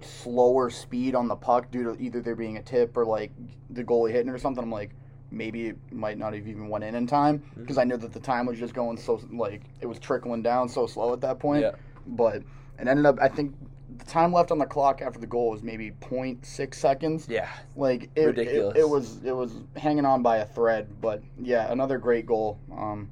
[0.04, 3.32] slower speed on the puck due to either there being a tip or like
[3.70, 4.90] the goalie hitting or something, I'm like
[5.30, 7.62] maybe it might not have even went in in time Mm-hmm.
[7.62, 10.68] because I knew that the time was just going so like it was trickling down
[10.68, 11.62] so slow at that point.
[11.62, 11.72] Yeah.
[12.06, 12.36] But
[12.78, 13.54] it ended up I think
[13.98, 17.26] the time left on the clock after the goal was maybe 0.6 seconds.
[17.28, 18.74] Yeah, Like it, Ridiculous.
[18.76, 22.58] It, it was it was hanging on by a thread, but yeah, another great goal.
[22.76, 23.10] Um,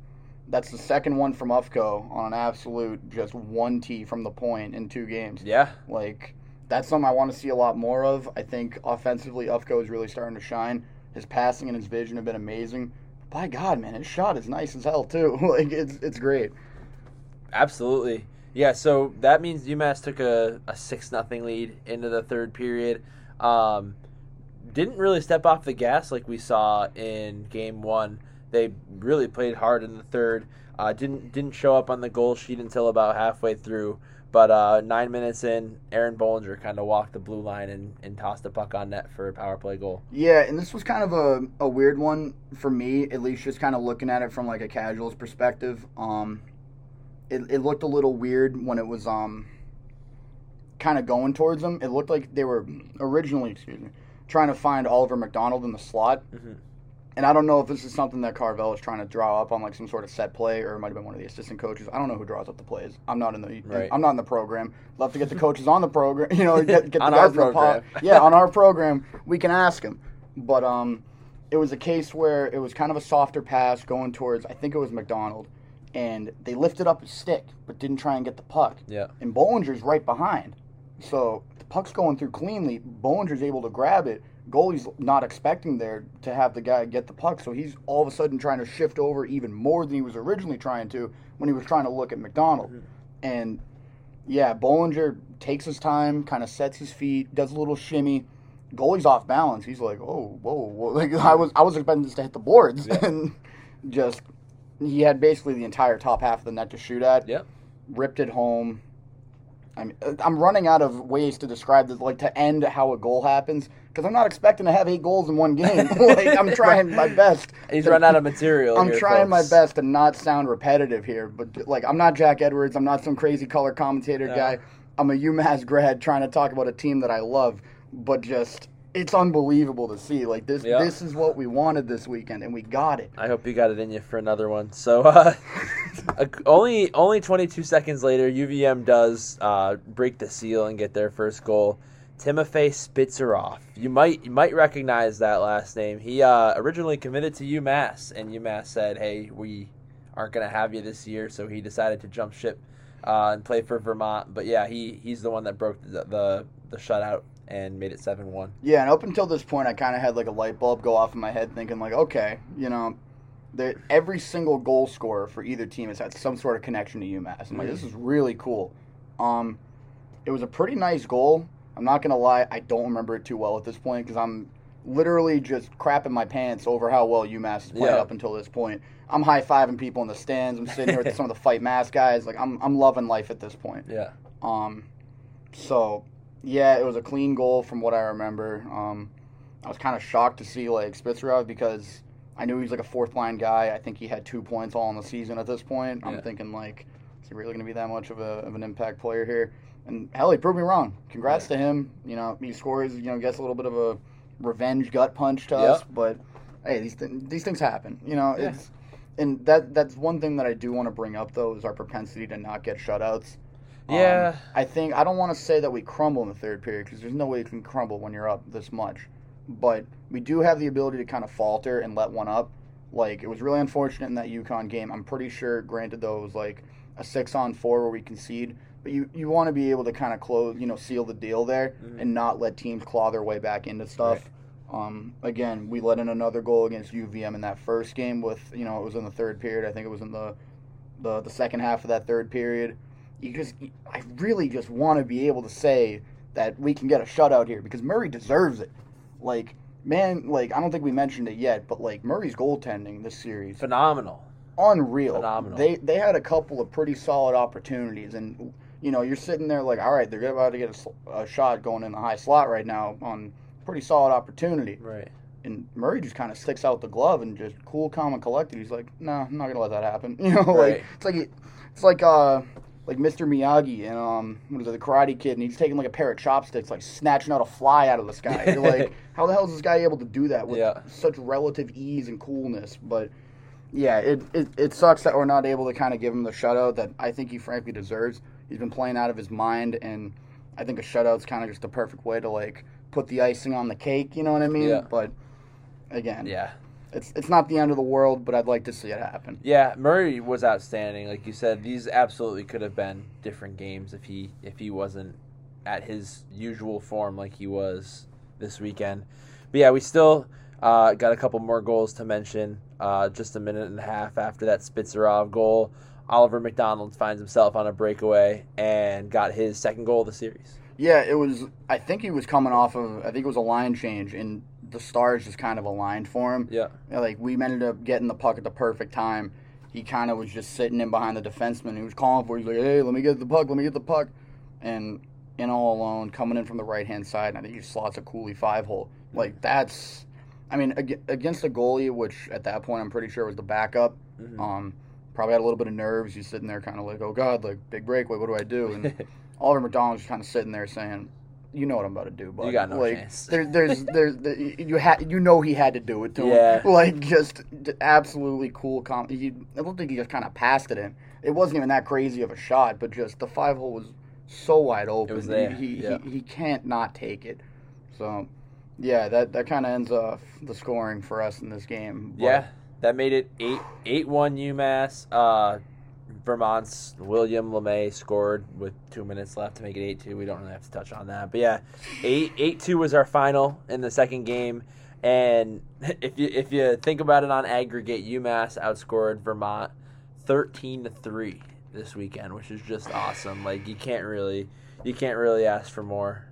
[0.48, 4.74] that's the second one from Ufko on an absolute just one tee from the point
[4.74, 5.42] in two games.
[5.44, 5.68] yeah.
[5.88, 6.34] Like
[6.70, 8.30] that's something I want to see a lot more of.
[8.36, 10.86] I think offensively, Ufco is really starting to shine.
[11.12, 12.92] His passing and his vision have been amazing.
[13.28, 15.36] By God, man, his shot is nice as hell too.
[15.42, 16.52] like it's it's great.
[17.52, 18.24] Absolutely.
[18.54, 23.02] Yeah, so that means UMass took a, a 6 nothing lead into the third period.
[23.38, 23.94] Um,
[24.72, 28.20] didn't really step off the gas like we saw in game one.
[28.52, 30.46] They really played hard in the third.
[30.78, 33.98] Uh, didn't didn't show up on the goal sheet until about halfway through.
[34.32, 38.16] But uh, nine minutes in, Aaron Bohlinger kind of walked the blue line and, and
[38.16, 40.02] tossed the puck on net for a power play goal.
[40.12, 43.58] Yeah, and this was kind of a, a weird one for me, at least just
[43.58, 45.84] kind of looking at it from like a casual's perspective.
[45.96, 46.42] Um,
[47.28, 49.46] it, it looked a little weird when it was um
[50.78, 51.80] kind of going towards them.
[51.82, 52.66] It looked like they were
[53.00, 53.90] originally, excuse me,
[54.28, 56.22] trying to find Oliver McDonald in the slot.
[56.32, 56.56] Mhm.
[57.16, 59.50] And I don't know if this is something that Carvel is trying to draw up
[59.52, 61.26] on like some sort of set play, or it might have been one of the
[61.26, 61.88] assistant coaches.
[61.92, 62.98] I don't know who draws up the plays.
[63.08, 63.88] I'm not in the Right.
[63.92, 64.72] I'm not in the program.
[64.98, 66.28] Love to get the coaches on the program.
[66.40, 69.50] You know, get, get the On our the pod- Yeah, on our program, we can
[69.50, 70.00] ask them.
[70.36, 71.02] But um,
[71.50, 74.46] it was a case where it was kind of a softer pass going towards.
[74.46, 75.48] I think it was McDonald,
[75.94, 78.78] and they lifted up his stick, but didn't try and get the puck.
[78.86, 79.08] Yeah.
[79.20, 80.54] And Bohlinger's right behind.
[81.00, 82.78] So the puck's going through cleanly.
[82.78, 84.22] Bohlinger's able to grab it.
[84.50, 88.08] Goalie's not expecting there to have the guy get the puck, so he's all of
[88.08, 91.48] a sudden trying to shift over even more than he was originally trying to when
[91.48, 92.70] he was trying to look at McDonald.
[92.70, 92.84] Mm-hmm.
[93.22, 93.60] And
[94.26, 98.24] yeah, Bohlinger takes his time, kind of sets his feet, does a little shimmy.
[98.74, 99.64] Goalie's off balance.
[99.64, 102.38] He's like, "Oh, whoa, whoa!" Like I was, I was expecting this to hit the
[102.38, 102.98] boards, Yeah.
[103.04, 103.32] and
[103.88, 104.22] just
[104.78, 107.46] he had basically the entire top half of the net to shoot at Yep.
[107.90, 108.80] ripped it home.
[109.76, 113.22] I'm I'm running out of ways to describe this, like to end how a goal
[113.22, 115.88] happens, because I'm not expecting to have eight goals in one game.
[115.98, 117.52] like I'm trying my best.
[117.70, 118.78] He's to- run out of material.
[118.78, 122.40] I'm here, trying my best to not sound repetitive here, but like I'm not Jack
[122.40, 122.76] Edwards.
[122.76, 124.36] I'm not some crazy color commentator No.
[124.36, 124.58] guy.
[124.98, 127.60] I'm a UMass grad trying to talk about a team that I love,
[127.92, 130.26] but just it's unbelievable to see.
[130.26, 130.78] Like this, Yeah.
[130.82, 133.10] this is what we wanted this weekend, and we got it.
[133.16, 134.72] I hope you got it in you for another one.
[134.72, 135.34] So uh,
[136.46, 141.44] only only 22 seconds later, UVM does uh, break the seal and get their first
[141.44, 141.78] goal.
[142.20, 143.60] Timofey Spitzerov.
[143.76, 145.98] You might you might recognize that last name.
[145.98, 149.70] He uh, originally committed to UMass, and UMass said, "Hey, we
[150.12, 152.60] aren't going to have you this year," so he decided to jump ship
[153.04, 154.34] uh, and play for Vermont.
[154.34, 158.00] But yeah, he he's the one that broke the the, the shutout and made it
[158.00, 158.52] seven one.
[158.62, 160.94] Yeah, and up until this point, I kind of had like a light bulb go
[160.94, 162.98] off in my head, thinking like, okay, you know,
[163.54, 167.06] the, every single goal scorer for either team has had some sort of connection to
[167.06, 167.50] UMass.
[167.50, 168.72] I'm like, this is really cool.
[169.18, 169.58] Um,
[170.26, 171.48] it was a pretty nice goal.
[171.76, 174.48] I'm not gonna lie, I don't remember it too well at this point because I'm
[174.86, 178.00] literally just crapping my pants over how well UMass is playing Yeah.
[178.00, 178.80] up until this point.
[179.08, 180.58] I'm high fiving people in the stands.
[180.58, 182.26] I'm sitting here with some of the fight mass guys.
[182.26, 183.86] Like I'm, I'm loving life at this point.
[183.88, 184.10] Yeah.
[184.42, 184.84] Um,
[185.52, 186.04] so
[186.42, 188.64] yeah, it was a clean goal from what I remember.
[188.70, 189.10] Um,
[189.64, 192.02] I was kind of shocked to see like Spitzerov because
[192.36, 193.72] I knew he was like a fourth line guy.
[193.74, 196.00] I think he had two points all in the season at this point.
[196.06, 196.20] I'm Yeah.
[196.22, 196.86] thinking like,
[197.22, 199.52] is he really going to be that much of, a, of an impact player here?
[199.86, 200.96] And hell, he proved me wrong.
[201.08, 201.90] Congrats to him.
[202.04, 202.94] You know, he scores.
[202.94, 203.98] You know, gets a little bit of a
[204.40, 206.18] revenge gut punch to us, but
[206.64, 208.00] hey, these th- these things happen.
[208.06, 208.50] You know, Yeah.
[208.50, 208.70] it's
[209.18, 211.72] and that that's one thing that I do want to bring up though is our
[211.72, 213.36] propensity to not get shutouts.
[213.88, 214.36] Um, Yeah.
[214.54, 217.00] I think I don't want to say that we crumble in the third period because
[217.00, 219.08] there's no way you can crumble when you're up this much.
[219.48, 222.50] But we do have the ability to kind of falter and let one up.
[222.92, 224.90] Like it was really unfortunate in that UConn game.
[224.92, 226.62] I'm pretty sure, granted though, it was like
[226.96, 228.56] a six on four where we concede.
[228.82, 231.12] But you, you want to be able to kind of close, you know, seal the
[231.14, 232.00] deal there Mhm.
[232.00, 234.30] and not let teams claw their way back into stuff.
[234.72, 238.64] Um, again, we let in another goal against UVM in that first game with, you
[238.64, 239.68] know, it was in the third period.
[239.68, 240.34] I think it was in the
[241.02, 242.76] the, the second half of that third period.
[243.22, 243.54] You just,
[243.90, 246.02] I really just want to be able to say
[246.34, 248.70] that we can get a shutout here because Murray deserves it.
[249.22, 253.16] Like, man, like I don't think we mentioned it yet, but like Murray's goaltending this
[253.16, 254.22] series, Phenomenal.
[254.58, 255.14] unreal.
[255.14, 255.56] Phenomenal.
[255.58, 259.62] They they had a couple of pretty solid opportunities, and you know you're sitting there
[259.62, 262.48] like, all right, they're about to get a a, shot going in the high slot
[262.48, 263.32] right now on
[263.66, 265.08] pretty solid opportunity Right.
[265.44, 268.58] and Murray just kind of sticks out the glove and just cool, calm, and collected.
[268.58, 270.82] He's like, "No, I'm not gonna let that happen." You know, Right.
[270.82, 271.30] like it's like
[271.72, 272.42] it's like uh
[272.86, 273.26] like Mr.
[273.28, 276.10] Miyagi and um what is it, the Karate Kid, and he's taking like a pair
[276.10, 278.44] of chopsticks, like snatching out a fly out of the sky.
[278.46, 280.80] You're like, how the hell is this guy able to do that with Yeah.
[280.86, 282.76] such relative ease and coolness?
[282.82, 283.10] But
[283.72, 286.32] yeah, it, it it sucks that we're not able to kind of give him the
[286.32, 288.20] shutout that I think he frankly deserves.
[288.50, 290.12] He's been playing out of his mind, and
[290.58, 293.54] I think a shutout's kind of just the perfect way to like put the icing
[293.54, 294.16] on the cake.
[294.16, 294.68] You know what I mean?
[294.68, 294.82] Yeah.
[294.82, 295.10] But
[295.90, 296.50] again, Yeah.
[296.92, 299.38] it's it's not the end of the world, but I'd like to see it happen.
[299.42, 301.06] Yeah, Murray was outstanding.
[301.08, 305.14] Like you said, these absolutely could have been different games if he if he wasn't
[305.64, 308.06] at his usual form like he was
[308.40, 309.04] this weekend.
[309.52, 310.26] But yeah, we still
[310.62, 312.58] uh, got a couple more goals to mention.
[312.80, 315.70] Uh, just a minute and a half after that Spitzerov goal,
[316.10, 320.58] Oliver McDonald finds himself on a breakaway and got his second goal of the series.
[320.76, 321.44] Yeah, it was.
[321.68, 323.00] I think he was coming off of.
[323.00, 326.34] I think it was a line change, and the stars just kind of aligned for
[326.34, 326.48] him.
[326.50, 329.32] Yeah, like we ended up getting the puck at the perfect time.
[329.72, 331.76] He kind of was just sitting in behind the defenseman.
[331.76, 332.38] He was calling for.
[332.38, 333.48] He's like, "Hey, let me get the puck.
[333.48, 334.08] Let me get the puck."
[334.62, 335.00] And
[335.38, 337.98] in all alone, coming in from the right hand side, and I think he slots
[337.98, 338.88] a Cooley five hole.
[339.12, 340.06] Like that's,
[340.50, 340.72] I mean,
[341.08, 343.96] against a goalie, which at that point I'm pretty sure was the backup.
[344.20, 344.40] Mhm.
[344.40, 344.72] Um,
[345.14, 346.14] probably had a little bit of nerves.
[346.14, 348.18] He's sitting there, kind of like, "Oh God, like big breakaway.
[348.18, 349.06] What do I do?" And
[349.40, 351.08] Oliver McDonald's just kind of sitting there saying,
[351.52, 353.26] you know what I'm about to do, but You got no like, chance.
[353.26, 356.60] There, there's, there's, the, you had, you know, he had to do it to Yeah.
[356.62, 356.70] him.
[356.72, 357.42] Like, just
[357.80, 358.82] absolutely cool.
[358.82, 360.94] Com- he, I don't think he just kind of passed it in.
[361.24, 363.86] It wasn't even that crazy of a shot, but just the five hole was
[364.28, 365.16] so wide open.
[365.16, 365.98] was there, He, he, yeah.
[366.04, 367.40] he, he can't not take it.
[367.98, 368.28] So,
[368.78, 372.14] yeah, that that kind of ends off the scoring for us in this game.
[372.16, 372.46] But- Yeah,
[372.80, 375.06] that made it eight eight one UMass.
[375.10, 375.58] Uh,
[376.24, 380.16] Vermont's William LeMay scored with two minutes left to make it eight two.
[380.16, 381.60] We don't really have to touch on that, but yeah,
[382.02, 384.62] eight eight two was our final in the second game.
[385.02, 385.62] And
[386.00, 389.72] if you if you think about it on aggregate, UMass outscored Vermont
[390.24, 393.44] thirteen to three this weekend, which is just awesome.
[393.44, 394.48] Like you can't really
[394.84, 396.26] you can't really ask for more.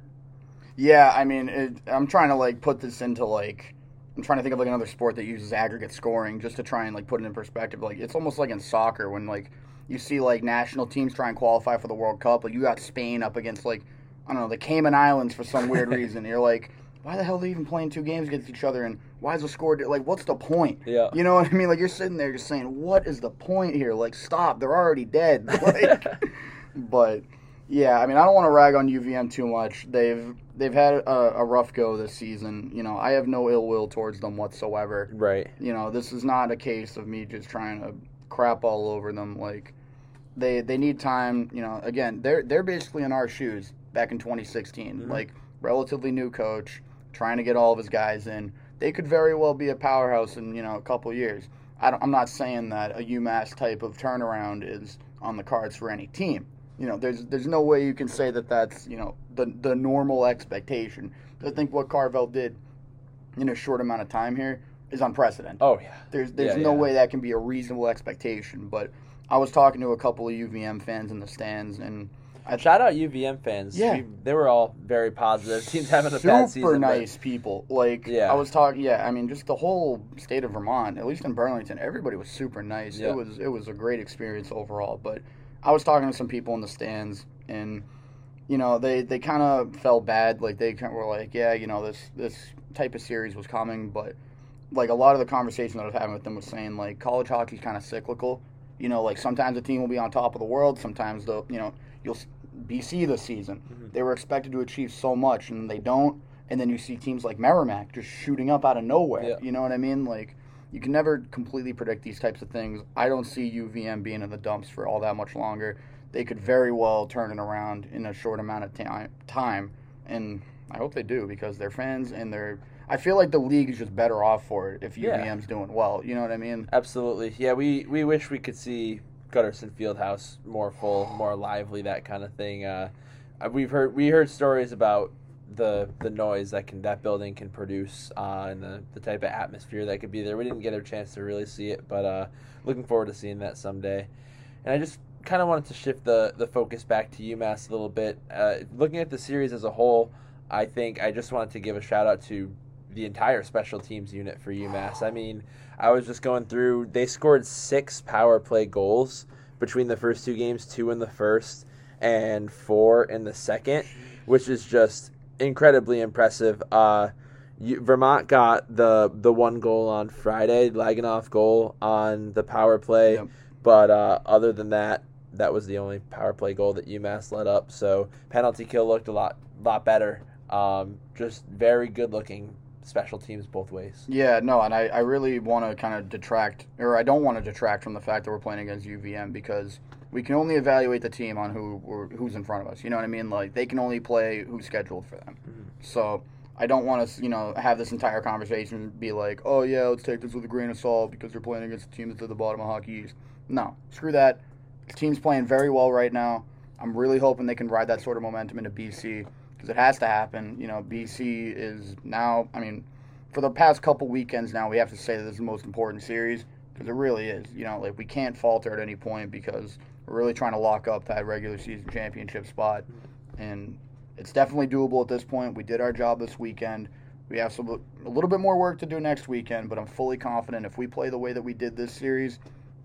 [0.76, 3.74] Yeah, I mean, it, I'm trying to like put this into like
[4.18, 6.86] I'm trying to think of like another sport that uses aggregate scoring just to try
[6.86, 7.82] and like put it in perspective.
[7.82, 9.52] Like it's almost like in soccer when like
[9.86, 12.42] you see like national teams try and qualify for the World Cup.
[12.42, 13.84] Like you got Spain up against like
[14.26, 16.24] I don't know the Cayman Islands for some weird reason.
[16.24, 16.72] You're like,
[17.04, 18.86] why the hell are they even playing two games against each other?
[18.86, 20.04] And why is the score di- like?
[20.04, 20.80] What's the point?
[20.84, 21.10] Yeah.
[21.14, 21.68] You know what I mean?
[21.68, 23.94] Like you're sitting there just saying, what is the point here?
[23.94, 25.48] Like stop, they're already dead.
[25.62, 26.24] Like,
[26.74, 27.22] but
[27.68, 29.86] yeah, I mean, I don't want to rag on UVM too much.
[29.88, 32.70] They've they've had a, a rough go this season.
[32.74, 35.08] You know, I have no ill will towards them whatsoever.
[35.12, 35.48] Right.
[35.58, 37.94] You know, this is not a case of me just trying to
[38.28, 39.38] crap all over them.
[39.38, 39.72] Like
[40.36, 41.48] they they need time.
[41.52, 45.02] You know, again, they're they're basically in our shoes back in 2016.
[45.02, 45.08] Mhm.
[45.08, 48.52] Like relatively new coach, trying to get all of his guys in.
[48.80, 51.48] They could very well be a powerhouse in you know a couple years.
[51.80, 55.76] I don't, I'm not saying that a UMass type of turnaround is on the cards
[55.76, 56.46] for any team.
[56.78, 59.74] You know, there's there's no way you can say that that's you know the the
[59.74, 61.12] normal expectation.
[61.44, 62.56] I think what Carvel did
[63.36, 64.60] in a short amount of time here
[64.90, 65.58] is unprecedented.
[65.60, 65.94] Oh yeah.
[66.10, 66.78] There's there's Yeah, no yeah.
[66.78, 68.68] way that can be a reasonable expectation.
[68.68, 68.90] But
[69.28, 72.08] I was talking to a couple of UVM fans in the stands, and
[72.46, 73.78] I Shout out UVM fans.
[73.78, 73.96] Yeah.
[73.96, 75.66] We- they were all very positive.
[75.70, 76.70] Teams having a super bad season.
[76.70, 77.66] but- nice people.
[77.68, 78.30] Like Yeah.
[78.32, 79.06] I was talking, yeah.
[79.06, 82.62] I mean, just the whole state of Vermont, at least in Burlington, everybody was super
[82.62, 82.98] nice.
[82.98, 83.08] Yeah.
[83.10, 84.98] It was it was a great experience overall.
[85.02, 85.20] But
[85.62, 87.82] I was talking to some people in the stands, and
[88.48, 90.40] you know, they they kind of felt bad.
[90.40, 92.36] Like they kind of were like, yeah, you know, this this
[92.74, 94.14] type of series was coming, but
[94.72, 96.98] like a lot of the conversation that I was having with them was saying like
[96.98, 98.40] college hockey's kind of cyclical.
[98.78, 101.42] You know, like sometimes a team will be on top of the world, sometimes the
[101.48, 102.16] you know you'll
[102.66, 103.92] BC this season Mhm.
[103.92, 107.24] they were expected to achieve so much and they don't, and then you see teams
[107.24, 109.22] like Merrimack just shooting up out of nowhere.
[109.22, 109.36] Yeah.
[109.40, 110.04] You know what I mean?
[110.04, 110.34] Like
[110.72, 112.82] you can never completely predict these types of things.
[112.96, 115.78] I don't see UVM being in the dumps for all that much longer.
[116.12, 119.10] They could very well turn it around in a short amount of time.
[119.26, 119.70] Time,
[120.06, 122.58] and I hope they do because their fans and their.
[122.90, 125.18] I feel like the league is just better off for it if Yeah.
[125.18, 126.00] UVM's doing well.
[126.04, 126.68] You know what I mean?
[126.72, 127.34] Absolutely.
[127.36, 129.00] Yeah, we, we wish we could see
[129.30, 132.64] Gutterson Fieldhouse more full, more lively, that kind of thing.
[132.64, 132.88] Uh,
[133.50, 135.12] we've heard we heard stories about
[135.58, 139.30] the the noise that can that building can produce uh, and the, the type of
[139.30, 140.38] atmosphere that could be there.
[140.38, 142.26] We didn't get a chance to really see it, but uh,
[142.64, 144.06] looking forward to seeing that someday.
[144.64, 147.72] And I just kind of wanted to shift the the focus back to UMass a
[147.72, 148.18] little bit.
[148.30, 150.10] Uh, looking at the series as a whole,
[150.50, 152.50] I think I just wanted to give a shout out to
[152.94, 155.02] the entire special teams unit for UMass.
[155.02, 155.42] I mean,
[155.78, 156.86] I was just going through.
[156.92, 159.26] They scored six power play goals
[159.58, 161.66] between the first two games, two in the first
[162.00, 163.84] and four in the second,
[164.26, 166.62] which is just incredibly impressive.
[166.70, 167.08] Uh,
[167.60, 173.14] you, Vermont got the the one goal on Friday, Lagunov goal on the power play,
[173.14, 173.28] Yep.
[173.62, 177.46] but uh, other than that, that was the only power play goal that UMass let
[177.46, 177.70] up.
[177.72, 180.22] So penalty kill looked a lot lot better.
[180.50, 184.06] Um, just very good looking special teams both ways.
[184.08, 187.36] Yeah, no, and I, I really want to kind of detract, or I don't want
[187.36, 189.78] to detract from the fact that we're playing against UVM because
[190.10, 192.82] we can only evaluate the team on who we're- who's in front of us.
[192.82, 193.28] You know what I mean?
[193.30, 195.36] Like they can only play who's scheduled for them.
[195.46, 195.84] Mhm.
[195.84, 196.22] So
[196.56, 200.02] I don't want to, you know, have this entire conversation be like, oh yeah, let's
[200.02, 202.28] take this with a grain of salt because they're playing against a team that's at
[202.28, 203.14] the bottom of Hockey East.
[203.48, 204.40] No, screw that.
[204.88, 206.44] The team's playing very well right now.
[206.80, 209.98] I'm really hoping they can ride that sort of momentum into BC because it has
[209.98, 210.56] to happen.
[210.58, 212.48] You know, BC is now.
[212.54, 212.84] I mean,
[213.32, 215.64] for the past couple weekends now, we have to say that this is the most
[215.66, 217.52] important series because it really is.
[217.54, 219.78] You know, like we can't falter at any point because
[220.08, 222.84] we're really trying to lock up that regular season championship spot,
[223.38, 223.78] and
[224.16, 225.54] it's definitely doable at this point.
[225.54, 226.88] We did our job this weekend.
[227.28, 227.68] We have some
[228.04, 230.86] a little bit more work to do next weekend, but I'm fully confident if we
[230.86, 232.38] play the way that we did this series,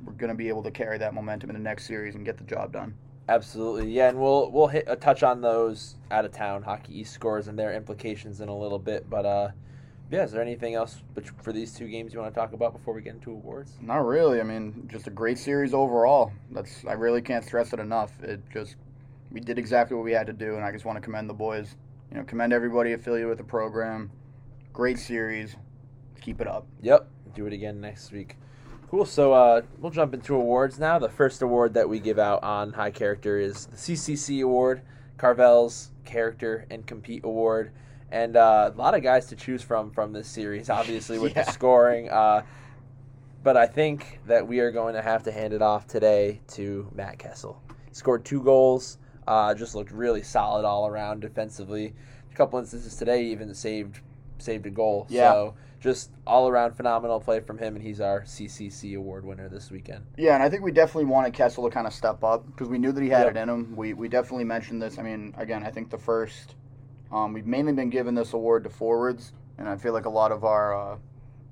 [0.03, 2.37] we're going to be able to carry that momentum in the next series and get
[2.37, 2.93] the job done.
[3.29, 7.13] Absolutely, yeah, and we'll we'll hit a touch on those out of town hockey East
[7.13, 9.09] scores and their implications in a little bit.
[9.09, 9.49] But uh,
[10.13, 11.01] yeah, is there anything else
[11.41, 13.73] for these two games you want to talk about before we get into awards?
[13.81, 14.39] Not really.
[14.39, 16.31] I mean, just a great series overall.
[16.51, 18.11] That's I really can't stress it enough.
[18.21, 18.75] It just
[19.31, 21.33] we did exactly what we had to do, and I just want to commend the
[21.33, 21.75] boys.
[22.11, 24.11] you know, commend everybody affiliated with the program.
[24.71, 25.55] Great series.
[26.21, 26.67] Keep it up.
[26.83, 27.07] Yep.
[27.33, 28.37] Do it again next week.
[28.91, 29.05] Cool.
[29.05, 30.99] So uh, we'll jump into awards now.
[30.99, 34.83] The first award that we give out on High Character is the CCC Award,
[35.17, 37.71] Carvel's Character and Compete Award,
[38.13, 40.69] and uh, a lot of guys to choose from from this series.
[40.69, 41.43] Obviously, with Yeah.
[41.43, 42.09] the scoring.
[42.09, 42.43] Uh,
[43.43, 46.89] but I think that we are going to have to hand it off today to
[46.95, 47.61] Matt Kessel.
[47.89, 48.99] He scored two goals.
[49.27, 51.93] Uh, just looked really solid all around defensively.
[52.31, 53.99] A couple instances today, even saved
[54.37, 55.07] saved a goal.
[55.09, 55.31] Yeah.
[55.31, 59.69] So just all around phenomenal play from him, and he's our CCC award winner this
[59.71, 60.05] weekend.
[60.17, 62.77] Yeah, and I think we definitely wanted Kessel to kind of step up because we
[62.77, 63.35] knew that he had Yep.
[63.35, 63.75] it in him.
[63.75, 64.97] We we definitely mentioned this.
[64.97, 66.55] I mean, again, I think the first
[67.13, 70.31] um, we've mainly been giving this award to forwards, and I feel like a lot
[70.31, 70.97] of our uh,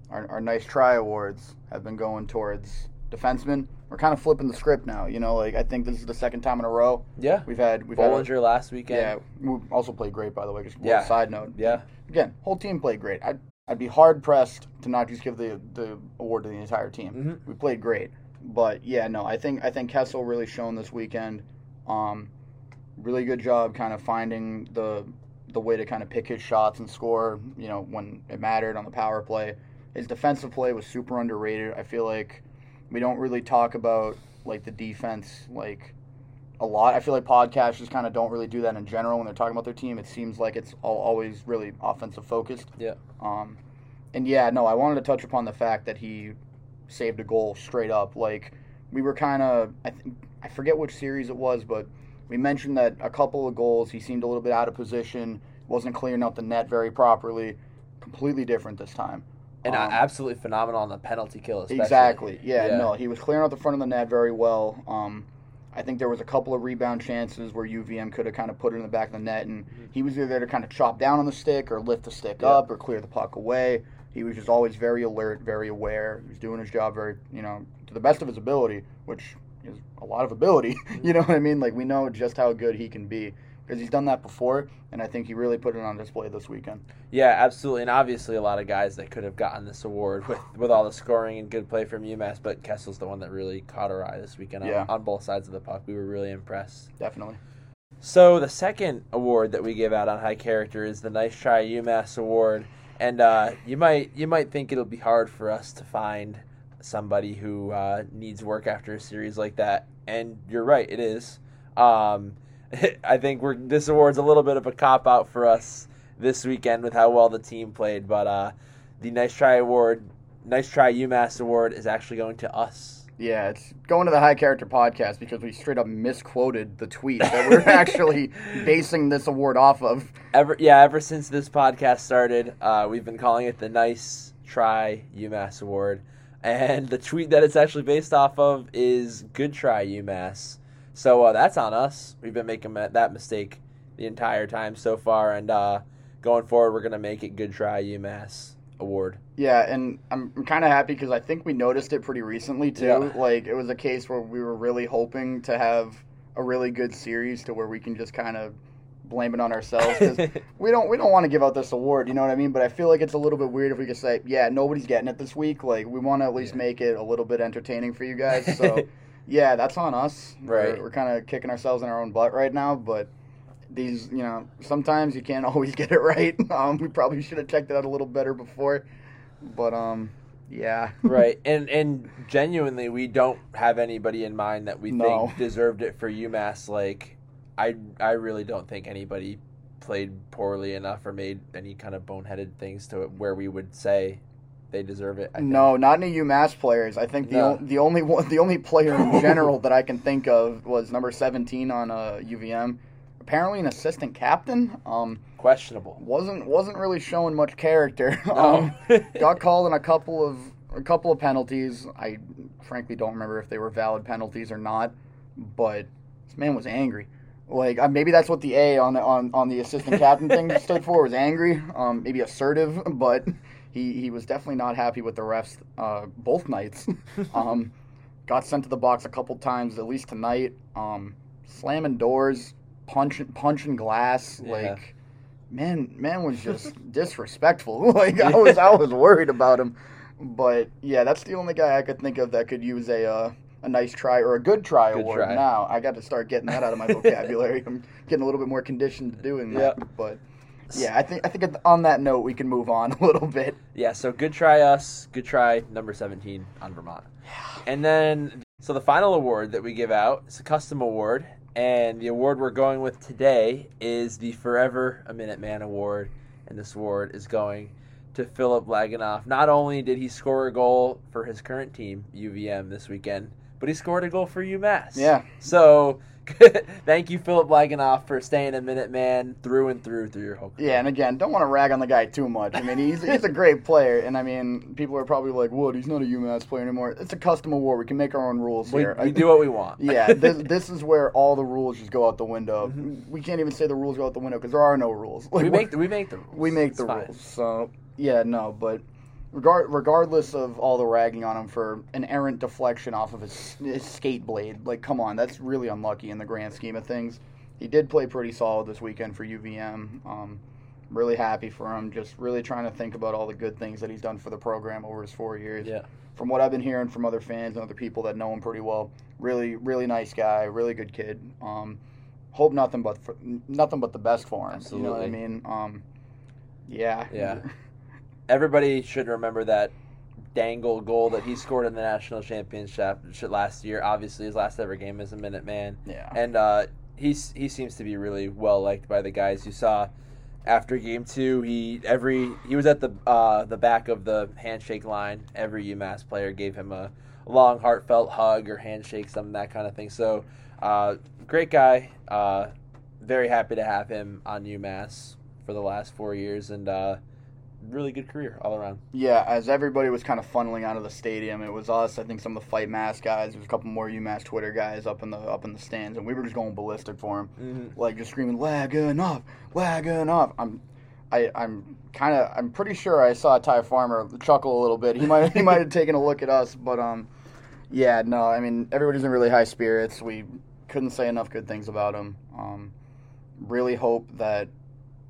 [0.09, 3.67] our, our nice try awards have been going towards defensemen.
[3.89, 5.05] We're kind of flipping the script now.
[5.05, 7.43] You know, like I think this is the second time in a row Yeah.
[7.45, 8.09] we've had we've had.
[8.11, 8.99] Bohlinger last weekend.
[8.99, 10.63] Yeah, we also played great by the way.
[10.63, 11.03] Just a Yeah.
[11.05, 11.53] side note.
[11.57, 11.81] Yeah.
[12.09, 13.21] Again, whole team played great.
[13.23, 16.89] I'd, I'd be hard pressed to not just give the the award to the entire
[16.89, 17.13] team.
[17.13, 17.47] Mhm.
[17.47, 21.43] We played great, but yeah, no, I think I think Kessel really shown this weekend.
[21.87, 22.29] Um,
[22.97, 25.05] really good job, kind of finding the
[25.51, 27.39] the way to kind of pick his shots and score.
[27.57, 29.55] You know, when it mattered on the power play.
[29.93, 31.73] His defensive play was super underrated.
[31.73, 32.43] I feel like
[32.91, 35.93] we don't really talk about like the defense like
[36.61, 36.93] a lot.
[36.93, 39.33] I feel like podcasts just kind of don't really do that in general when they're
[39.33, 39.97] talking about their team.
[39.97, 42.69] It seems like it's all, always really offensive focused.
[42.77, 42.93] Yeah.
[43.19, 43.57] Um,
[44.13, 46.31] and yeah, no, I wanted to touch upon the fact that he
[46.87, 48.15] saved a goal straight up.
[48.15, 48.53] Like
[48.91, 51.87] we were kind of, I think, I forget which series it was, but
[52.31, 55.41] we mentioned that a couple of goals he seemed a little bit out of position,
[55.67, 57.57] wasn't clearing out the net very properly.
[57.99, 59.21] Completely different this time.
[59.65, 61.81] And Um, uh, absolutely phenomenal on the penalty kill, especially.
[61.83, 62.39] Exactly.
[62.41, 62.77] Yeah, Yeah.
[62.77, 64.81] No, he was clearing out the front of the net very well.
[64.87, 65.25] Um,
[65.75, 68.57] I think there was a couple of rebound chances where UVM could have kind of
[68.57, 70.63] put it in the back of the net, and he was either there to kind
[70.63, 72.47] of chop down on the stick or lift the stick Yeah.
[72.47, 73.83] up or clear the puck away.
[74.13, 76.21] He was just always very alert, very aware.
[76.23, 79.35] He was doing his job very, you know, to the best of his ability, which
[79.65, 80.75] is a lot of ability.
[81.03, 81.59] you know what I mean?
[81.59, 83.33] Like we know just how good he can be
[83.65, 86.49] because he's done that before, and I think he really put it on display this
[86.49, 86.83] weekend.
[87.09, 90.39] Yeah, absolutely, and obviously a lot of guys that could have gotten this award with,
[90.57, 93.61] with all the scoring and good play from UMass, but Kessel's the one that really
[93.61, 95.83] caught our eye this weekend on, on both sides of the puck.
[95.85, 96.89] We were really impressed.
[96.99, 97.37] Definitely.
[98.01, 101.63] So the second award that we give out on High Character is the Nice Try
[101.63, 102.65] UMass Award,
[102.99, 106.39] and uh, you might you might think it'll be hard for us to find
[106.81, 111.39] somebody who uh, needs work after a series like that, and you're right, it is.
[111.77, 112.33] Um,
[113.03, 115.87] I think we're this award's a little bit of a cop out for us
[116.19, 118.51] this weekend with how well the team played, but uh,
[119.01, 120.03] the Nice Try Award,
[120.45, 123.01] Nice Try UMass Award, is actually going to us.
[123.17, 127.21] Yeah, it's going to the High Character Podcast because we straight up misquoted the tweet
[127.21, 128.31] that we're actually
[128.65, 130.11] basing this award off of.
[130.33, 135.03] Ever yeah, ever since this podcast started, uh, we've been calling it the Nice Try
[135.15, 136.01] UMass Award,
[136.43, 140.57] and the tweet that it's actually based off of is Good Try UMass.
[140.93, 142.15] So uh, that's on us.
[142.21, 143.61] We've been making that mistake
[143.97, 145.81] the entire time so far, and uh,
[146.21, 149.17] going forward, we're gonna make it Good Try UMass Award.
[149.35, 152.71] Yeah, and I'm, I'm kind of happy because I think we noticed it pretty recently
[152.71, 152.85] too.
[152.85, 152.97] Yeah.
[153.15, 155.95] Like it was a case where we were really hoping to have
[156.35, 158.53] a really good series to where we can just kind of
[159.11, 160.17] blame it on ourselves because
[160.59, 162.07] we don't we don't want to give out this award.
[162.07, 162.51] You know what I mean?
[162.51, 164.87] But I feel like it's a little bit weird if we could say, yeah, nobody's
[164.87, 165.63] getting it this week.
[165.63, 166.57] Like we want to at least Yeah.
[166.59, 168.57] make it a little bit entertaining for you guys.
[168.57, 168.87] So
[169.27, 170.35] yeah, that's on us.
[170.41, 170.77] Right.
[170.77, 173.07] We're, we're kind of kicking ourselves in our own butt right now, but.
[173.73, 176.35] These, you know, sometimes you can't always get it right.
[176.51, 178.85] Um, we probably should have checked it out a little better before,
[179.55, 180.09] but um,
[180.49, 180.91] yeah.
[181.03, 185.27] right, and and genuinely, we don't have anybody in mind that we No.
[185.27, 186.67] think deserved it for UMass.
[186.67, 187.15] Like,
[187.57, 189.37] I I really don't think anybody
[189.79, 193.73] played poorly enough or made any kind of boneheaded things to it where we would
[193.75, 194.19] say
[194.71, 195.31] they deserve it.
[195.39, 196.97] No, not any UMass players.
[196.97, 197.43] I think the No.
[197.53, 200.91] o- the only one, the only player in general that I can think of was
[200.91, 202.77] number seventeen on uh, UVM.
[203.19, 204.79] Apparently, an assistant captain.
[204.85, 205.97] Um, questionable.
[206.01, 208.21] wasn't wasn't really showing much character.
[208.25, 208.71] No.
[208.89, 210.37] Um, got called in a couple of
[210.75, 211.85] a couple of penalties.
[211.97, 212.17] I
[212.61, 214.93] frankly don't remember if they were valid penalties or not,
[215.57, 215.85] but
[216.27, 217.07] this man was angry.
[217.51, 220.57] Like uh, maybe that's what the A on the on, on the assistant captain thing
[220.59, 221.61] stood for was angry.
[221.75, 223.25] Um, maybe assertive, but
[223.71, 226.87] he, he was definitely not happy with the refs uh, both nights.
[227.33, 227.71] um,
[228.25, 230.53] got sent to the box a couple times at least tonight.
[230.75, 232.53] Um, slamming doors,
[232.87, 234.41] punching punching glass.
[234.43, 234.51] Yeah.
[234.51, 234.95] Like
[235.49, 237.91] man, man was just disrespectful.
[237.91, 239.75] like I was I was worried about him.
[240.19, 243.31] But yeah, that's the only guy I could think of that could use a uh,
[243.63, 245.17] a nice try or a good try Good award.
[245.19, 245.35] try.
[245.35, 247.63] Now I got to start getting that out of my vocabulary.
[247.65, 249.77] I'm getting a little bit more conditioned to doing that.
[249.77, 249.87] Yep.
[249.97, 250.17] But
[250.75, 253.55] Yeah, I think I think on that note we can move on a little bit.
[253.75, 257.03] Yeah, so good try us, good try number 17 on Vermont.
[257.67, 262.01] And then, so the final award that we give out is a custom award, and
[262.01, 266.09] the award we're going with today is the Forever a Minute Man Award,
[266.47, 267.69] and this award is going
[268.15, 269.25] to Philip Lagunov.
[269.25, 273.31] Not only did he score a goal for his current team, UVM, this weekend,
[273.61, 274.97] but he scored a goal for UMass.
[274.97, 275.21] Yeah.
[275.39, 276.01] So
[276.85, 280.49] thank you, Philip Lagunov, for staying a minute man through and through through your whole
[280.51, 280.69] career.
[280.69, 282.53] Yeah, and again, don't want to rag on the guy too much.
[282.55, 285.75] I mean, he's he's a great player, and I mean, people are probably like, "What?
[285.75, 287.79] He's not a UMass player anymore." It's a custom award.
[287.79, 288.95] We can make our own rules We, here.
[289.01, 289.81] we do what we want.
[289.81, 292.67] yeah, this, this is where all the rules just go out the window.
[292.67, 293.11] Mm-hmm.
[293.11, 295.27] We can't even say the rules go out the window because there are no rules.
[295.31, 296.35] Like, we make the, we make the rules.
[296.35, 297.05] we make It's the fine.
[297.05, 297.19] rules.
[297.21, 298.81] So yeah, no, but
[299.31, 303.55] regard regardless of all the ragging on him for an errant deflection off of his,
[303.55, 307.19] his skate blade, like come on, that's really unlucky in the grand scheme of things.
[307.59, 310.05] He did play pretty solid this weekend for UVM.
[310.05, 310.39] Um,
[310.89, 311.91] really happy for him.
[311.91, 314.37] Just really trying to think about all the good things that he's done for the
[314.37, 315.67] program over his four years.
[315.67, 315.83] Yeah.
[316.15, 318.59] From what I've been hearing from other fans and other people that know him pretty
[318.59, 321.19] well, really, really nice guy, really good kid.
[321.41, 321.79] Um,
[322.31, 323.15] hope nothing but for,
[323.47, 324.55] nothing but the best for him.
[324.55, 324.77] Absolutely.
[324.79, 325.41] You know what I mean?
[325.45, 325.83] Um,
[326.67, 327.07] yeah.
[327.13, 327.39] Yeah.
[328.31, 329.71] Everybody should remember that
[330.33, 333.83] dangle goal that he scored in the national championship last year.
[333.83, 335.77] Obviously, his last ever game as a minute man.
[335.85, 336.09] Yeah.
[336.15, 339.45] and uh, he's he seems to be really well liked by the guys.
[339.45, 339.89] You saw
[340.45, 344.85] after game two, he every he was at the uh, the back of the handshake
[344.85, 345.25] line.
[345.35, 346.89] Every UMass player gave him a
[347.25, 349.89] long, heartfelt hug or handshake, something that kind of thing.
[349.89, 350.23] So,
[350.61, 350.95] uh,
[351.27, 351.91] great guy.
[352.07, 352.47] Uh,
[353.01, 355.15] very happy to have him on UMass
[355.45, 356.97] for the last four years, and uh,
[357.69, 358.79] really good career all around.
[358.91, 361.99] Yeah, as everybody was kind of funneling out of the stadium, it was us.
[361.99, 363.31] I think some of the fight mask guys.
[363.31, 365.97] There was a couple more UMass Twitter guys up in the up in the stands,
[365.97, 367.77] and we were just going ballistic for him, Mhm.
[367.77, 370.61] like just screaming "Lagunov, lagging up." I'm,
[371.11, 374.95] I, I'm kind of, I'm pretty sure I saw Ty Farmer chuckle a little bit.
[374.95, 377.07] He might, he might have taken a look at us, but um,
[377.69, 380.01] yeah, no, I mean everybody's in really high spirits.
[380.01, 380.23] We
[380.69, 382.15] couldn't say enough good things about him.
[382.37, 382.71] Um,
[383.41, 384.47] really hope that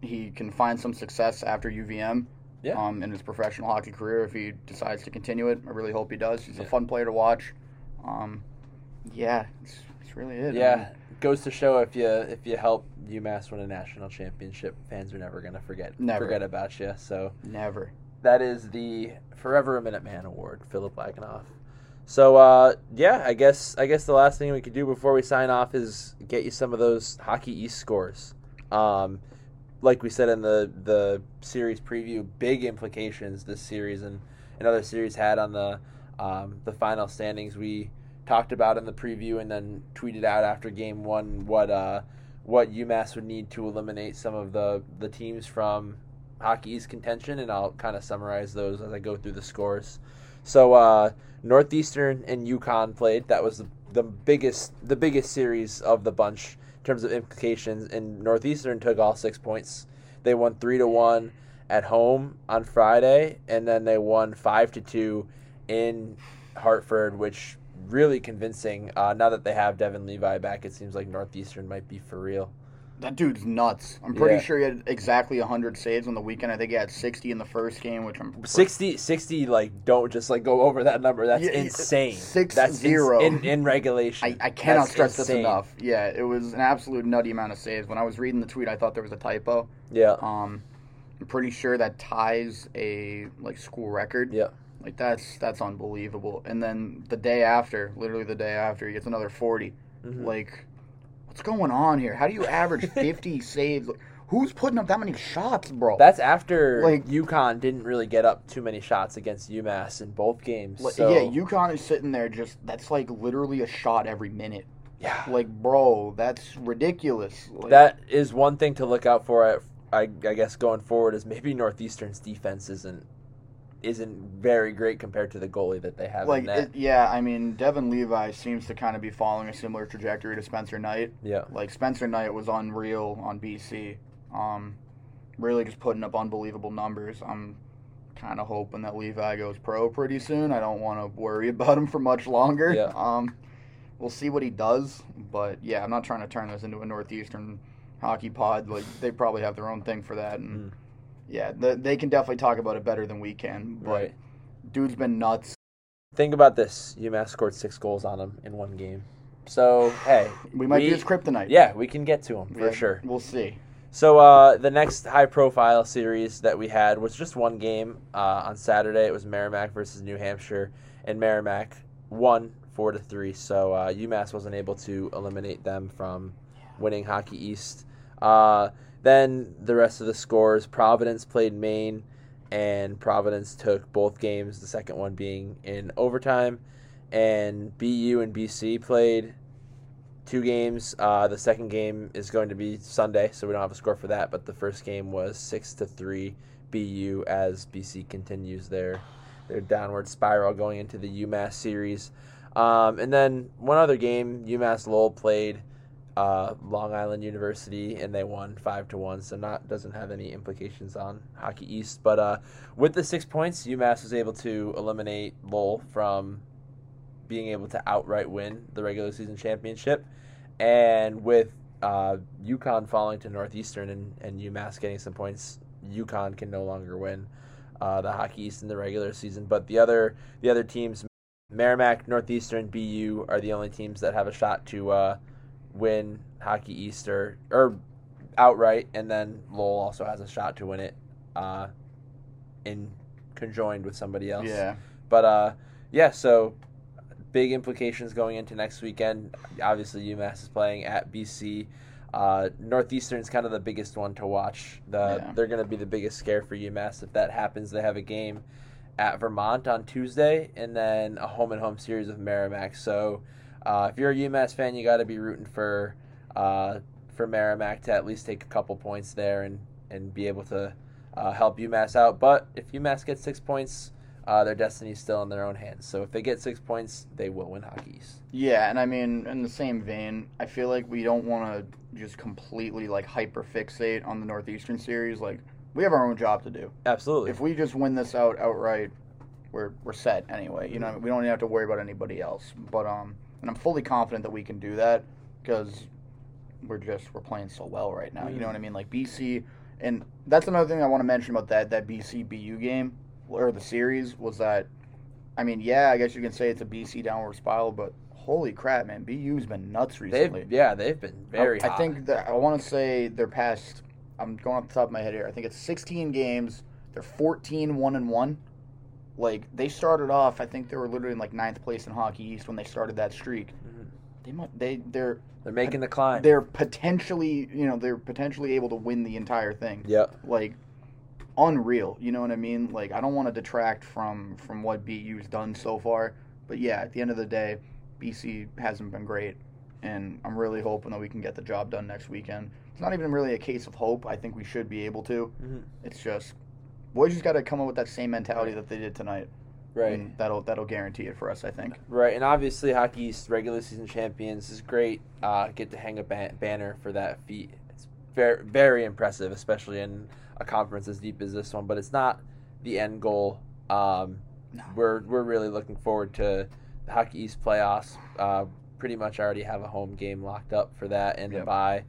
[0.02, 2.26] he can find some success after UVM
[2.64, 2.74] Yeah.
[2.74, 5.59] um, in his professional hockey career if he decides to continue it.
[5.68, 6.43] I really hope he does.
[6.45, 7.53] He's a fun player to watch.
[8.07, 8.43] Um,
[9.14, 10.53] yeah, it's, it's really it.
[10.53, 10.88] Yeah, mean,
[11.20, 15.18] goes to show if you if you help UMass win a national championship, fans are
[15.18, 16.26] never gonna forget Never.
[16.26, 16.93] forget about you.
[16.97, 17.91] So never.
[18.22, 21.43] that is the Forever a Minute Man Award, Philip Lagunov.
[22.05, 25.22] So uh, yeah, I guess I guess the last thing we could do before we
[25.22, 28.34] sign off is get you some of those Hockey East scores.
[28.72, 29.20] Um,
[29.82, 34.19] like we said in the the series preview, big implications this series and
[34.59, 35.79] another series had on the
[36.19, 37.57] um, the final standings.
[37.57, 37.89] We
[38.25, 42.01] talked about in the preview and then tweeted out after game one what uh,
[42.43, 45.97] what UMass would need to eliminate some of the the teams from
[46.39, 49.99] hockey's contention, and I'll kind of summarize those as I go through the scores.
[50.43, 51.11] So uh,
[51.43, 53.27] Northeastern and UConn played.
[53.27, 57.89] That was the, the biggest the biggest series of the bunch in terms of implications.
[57.91, 59.86] And Northeastern took all six points.
[60.23, 61.32] They won three to one
[61.69, 65.27] at home on Friday, and then they won five to two
[65.67, 66.17] in
[66.57, 67.57] Hartford, which
[67.88, 68.91] really convincing.
[68.95, 72.19] Uh, now that they have Devin Levi back, it seems like Northeastern might be for
[72.19, 72.51] real.
[73.02, 73.99] That dude's nuts.
[74.04, 74.41] I'm pretty Yeah.
[74.41, 76.52] sure he had exactly 100 saves on the weekend.
[76.52, 80.12] I think he had 60 in the first game, which I'm 60, 60 like don't
[80.12, 81.26] just like go over that number.
[81.26, 82.14] That's Yeah, insane.
[82.14, 83.20] six That's zero.
[83.22, 84.38] in, in regulation.
[84.39, 85.74] I, I cannot That's stress this enough.
[85.80, 87.88] Yeah, it was an absolute nutty amount of saves.
[87.88, 89.68] When I was reading the tweet, I thought there was a typo.
[89.91, 90.62] Yeah, Um,
[91.20, 94.32] I'm pretty sure that ties a like school record.
[94.32, 94.49] yeah,
[94.84, 96.43] Like that's that's unbelievable.
[96.45, 99.74] And then the day after, literally the day after, he gets another 40.
[100.06, 100.24] Mhm.
[100.24, 100.66] Like,
[101.32, 102.13] what's going on here?
[102.13, 103.89] How do you average 50 saves?
[104.27, 105.95] Who's putting up that many shots, bro?
[105.97, 110.43] That's after Like- UConn didn't really get up too many shots against UMass in both
[110.43, 110.82] games.
[110.82, 114.65] Like, so, yeah, UConn is sitting there just that's like literally a shot every minute.
[114.99, 115.23] yeah.
[115.27, 117.49] Like, bro, that's ridiculous.
[117.53, 119.45] Like, that is one thing to look out for.
[119.45, 119.59] At,
[119.93, 123.05] I, I guess going forward is maybe Northeastern's defense isn't
[123.84, 126.59] isn't very great compared to the goalie that they have like in net.
[126.59, 130.36] it, yeah, I mean, Devin Levi seems to kind of be following a similar trajectory
[130.36, 131.11] to Spencer Knight.
[131.23, 133.97] yeah, Like Spencer Knight was unreal on BC.
[134.34, 134.75] Um,
[135.39, 137.21] really just putting up unbelievable numbers.
[137.25, 137.55] I'm
[138.15, 140.51] kind of hoping that Levi goes pro pretty soon.
[140.51, 142.73] I don't want to worry about him for much longer.
[142.73, 142.91] Yeah.
[142.95, 143.34] Um,
[143.97, 145.01] we'll see what he does,
[145.32, 147.59] but yeah, I'm not trying to turn this into a Northeastern
[147.99, 148.69] hockey pod.
[148.69, 150.73] Like they probably have their own thing for that, and Mm.
[151.30, 153.80] Yeah, th they can definitely talk about it better than we can.
[153.82, 154.13] But right.
[154.72, 155.55] dude's been nuts.
[156.15, 159.03] Think about this: UMass scored six goals on them in one game.
[159.47, 161.47] So hey, We might We- be his kryptonite.
[161.49, 163.01] yeah, we can get to him for Yeah, sure.
[163.03, 163.57] We'll see.
[163.93, 168.55] So uh, the next high-profile series that we had was just one game uh, on
[168.55, 169.05] Saturday.
[169.05, 170.72] It was Merrimack versus New Hampshire,
[171.03, 171.76] and Merrimack
[172.09, 173.34] won four to three.
[173.34, 176.32] So uh, UMass wasn't able to eliminate them from
[176.80, 177.86] winning Hockey East.
[179.04, 182.04] Then the rest of the scores: Providence played Maine,
[182.52, 184.60] and Providence took both games.
[184.60, 186.60] The second one being in overtime,
[187.12, 189.34] and BU and BC played
[190.26, 190.95] two games.
[190.99, 193.95] Uh, the second game is going to be Sunday, so we don't have a score
[193.95, 194.32] for that.
[194.32, 196.36] But the first game was six to three
[196.72, 199.02] BU as BC continues their
[199.47, 202.12] their downward spiral going into the UMass series.
[202.56, 205.62] Um, and then one other game, UMass Lowell played
[206.18, 209.22] uh, Long Island University, and they won five to one.
[209.22, 212.01] So not doesn't have any implications on Hockey East.
[212.03, 212.38] But uh,
[212.76, 216.41] with the six points, UMass was able to eliminate Lowell from
[217.28, 220.05] being able to outright win the regular season championship.
[220.59, 221.49] And with
[221.82, 225.59] uh, UConn falling to Northeastern and, and UMass getting some points,
[225.89, 227.26] UConn can no longer win
[227.80, 229.45] uh, the Hockey East in the regular season.
[229.45, 231.05] But the other the other teams,
[231.49, 235.18] Merrimack, Northeastern, BU, are the only teams that have a shot to uh,
[235.74, 237.78] win Hockey Easter or,
[238.38, 238.88] outright.
[238.93, 240.95] And then Lowell also has a shot to win it
[241.36, 241.67] uh,
[242.65, 242.89] in
[243.36, 244.47] conjoined with somebody else.
[244.47, 244.76] Yeah.
[245.09, 245.53] But uh,
[245.91, 246.53] yeah, so
[247.32, 249.36] big implications going into next weekend.
[249.61, 251.67] Obviously, UMass is playing at BC.
[252.13, 254.82] Uh, Northeastern's kind of the biggest one to watch.
[254.89, 255.32] The Yeah.
[255.34, 257.72] they're going to be the biggest scare for UMass if that happens.
[257.72, 258.43] They have a game
[258.97, 262.76] at Vermont on Tuesday, and then a home and home series with Merrimack.
[262.76, 263.22] So,
[263.66, 265.95] uh, if you're a UMass fan, you got to be rooting for
[266.36, 266.80] uh,
[267.16, 269.59] for Merrimack to at least take a couple points there and
[269.89, 270.74] and be able to
[271.16, 272.20] uh, help UMass out.
[272.20, 273.91] But if UMass gets six points,
[274.28, 275.86] uh, their destiny's still in their own hands.
[275.86, 278.22] So if they get six points, they will win hockeys.
[278.32, 281.99] Yeah, and I mean, in the same vein, I feel like we don't want to
[281.99, 285.20] just completely like hyper fixate on the Northeastern series.
[285.20, 285.39] Like,
[285.74, 286.72] we have our own job to do.
[286.86, 287.32] Absolutely.
[287.32, 288.91] If we just win this out outright,
[289.51, 290.72] we're we're set anyway.
[290.72, 292.53] You know, we don't even have to worry about anybody else.
[292.72, 295.04] But um, and I'm fully confident that we can do that
[295.42, 295.88] because
[296.68, 298.28] we're just we're playing so well right now.
[298.28, 298.74] You know what I mean?
[298.74, 299.44] Like BC,
[299.80, 302.94] and that's another thing I want to mention about that that BC BU game
[303.28, 304.68] or the series was that,
[305.38, 308.52] I mean, yeah, I guess you can say it's a BC downward spiral, but holy
[308.52, 310.42] crap, man, BU's been nuts recently.
[310.42, 311.76] they've yeah, they've been very I, hot.
[311.76, 313.84] I think that I want to say their past.
[314.20, 315.28] I'm going off the top of my head here.
[315.28, 316.64] I think it's 16 games.
[316.94, 318.38] They're 14 one and one.
[319.22, 322.24] Like they started off, I think they were literally in like ninth place in Hockey
[322.24, 323.49] East when they started that streak.
[323.49, 323.86] Mhm.
[324.24, 326.22] They might they they're they're making the climb.
[326.24, 329.84] they're potentially you know they're potentially able to win the entire thing.
[329.88, 330.15] Yep.
[330.24, 330.55] Like
[331.38, 331.97] unreal.
[332.01, 332.72] You know what I mean?
[332.72, 336.13] Like I don't want to detract from from what BU's done so far,
[336.47, 337.57] but yeah, at the end of the day,
[337.99, 339.38] BC hasn't been great,
[339.84, 342.49] and I'm really hoping that we can get the job done next weekend.
[342.72, 344.07] It's not even really a case of hope.
[344.07, 345.32] I think we should be able to.
[345.43, 345.61] Mhm.
[345.84, 346.34] It's just
[346.94, 349.28] boys just got to come up with that same mentality that they did tonight.
[349.74, 349.94] Right.
[349.94, 351.46] And that'll that'll guarantee it for us.
[351.46, 351.76] I think.
[351.88, 355.00] Right, and obviously Hockey East regular season champions is great.
[355.24, 357.52] Uh, get to hang a ban- banner for that feat.
[357.70, 361.68] It's very very impressive, especially in a conference as deep as this one.
[361.68, 362.20] But it's not
[362.64, 363.39] the end goal.
[363.70, 364.18] Um,
[364.54, 364.64] No.
[364.76, 366.50] We're we're really looking forward to
[366.86, 367.96] the Hockey East playoffs.
[368.20, 368.46] Uh,
[368.78, 371.46] pretty much already have a home game locked up for that and the Yep.
[371.46, 371.84] bye,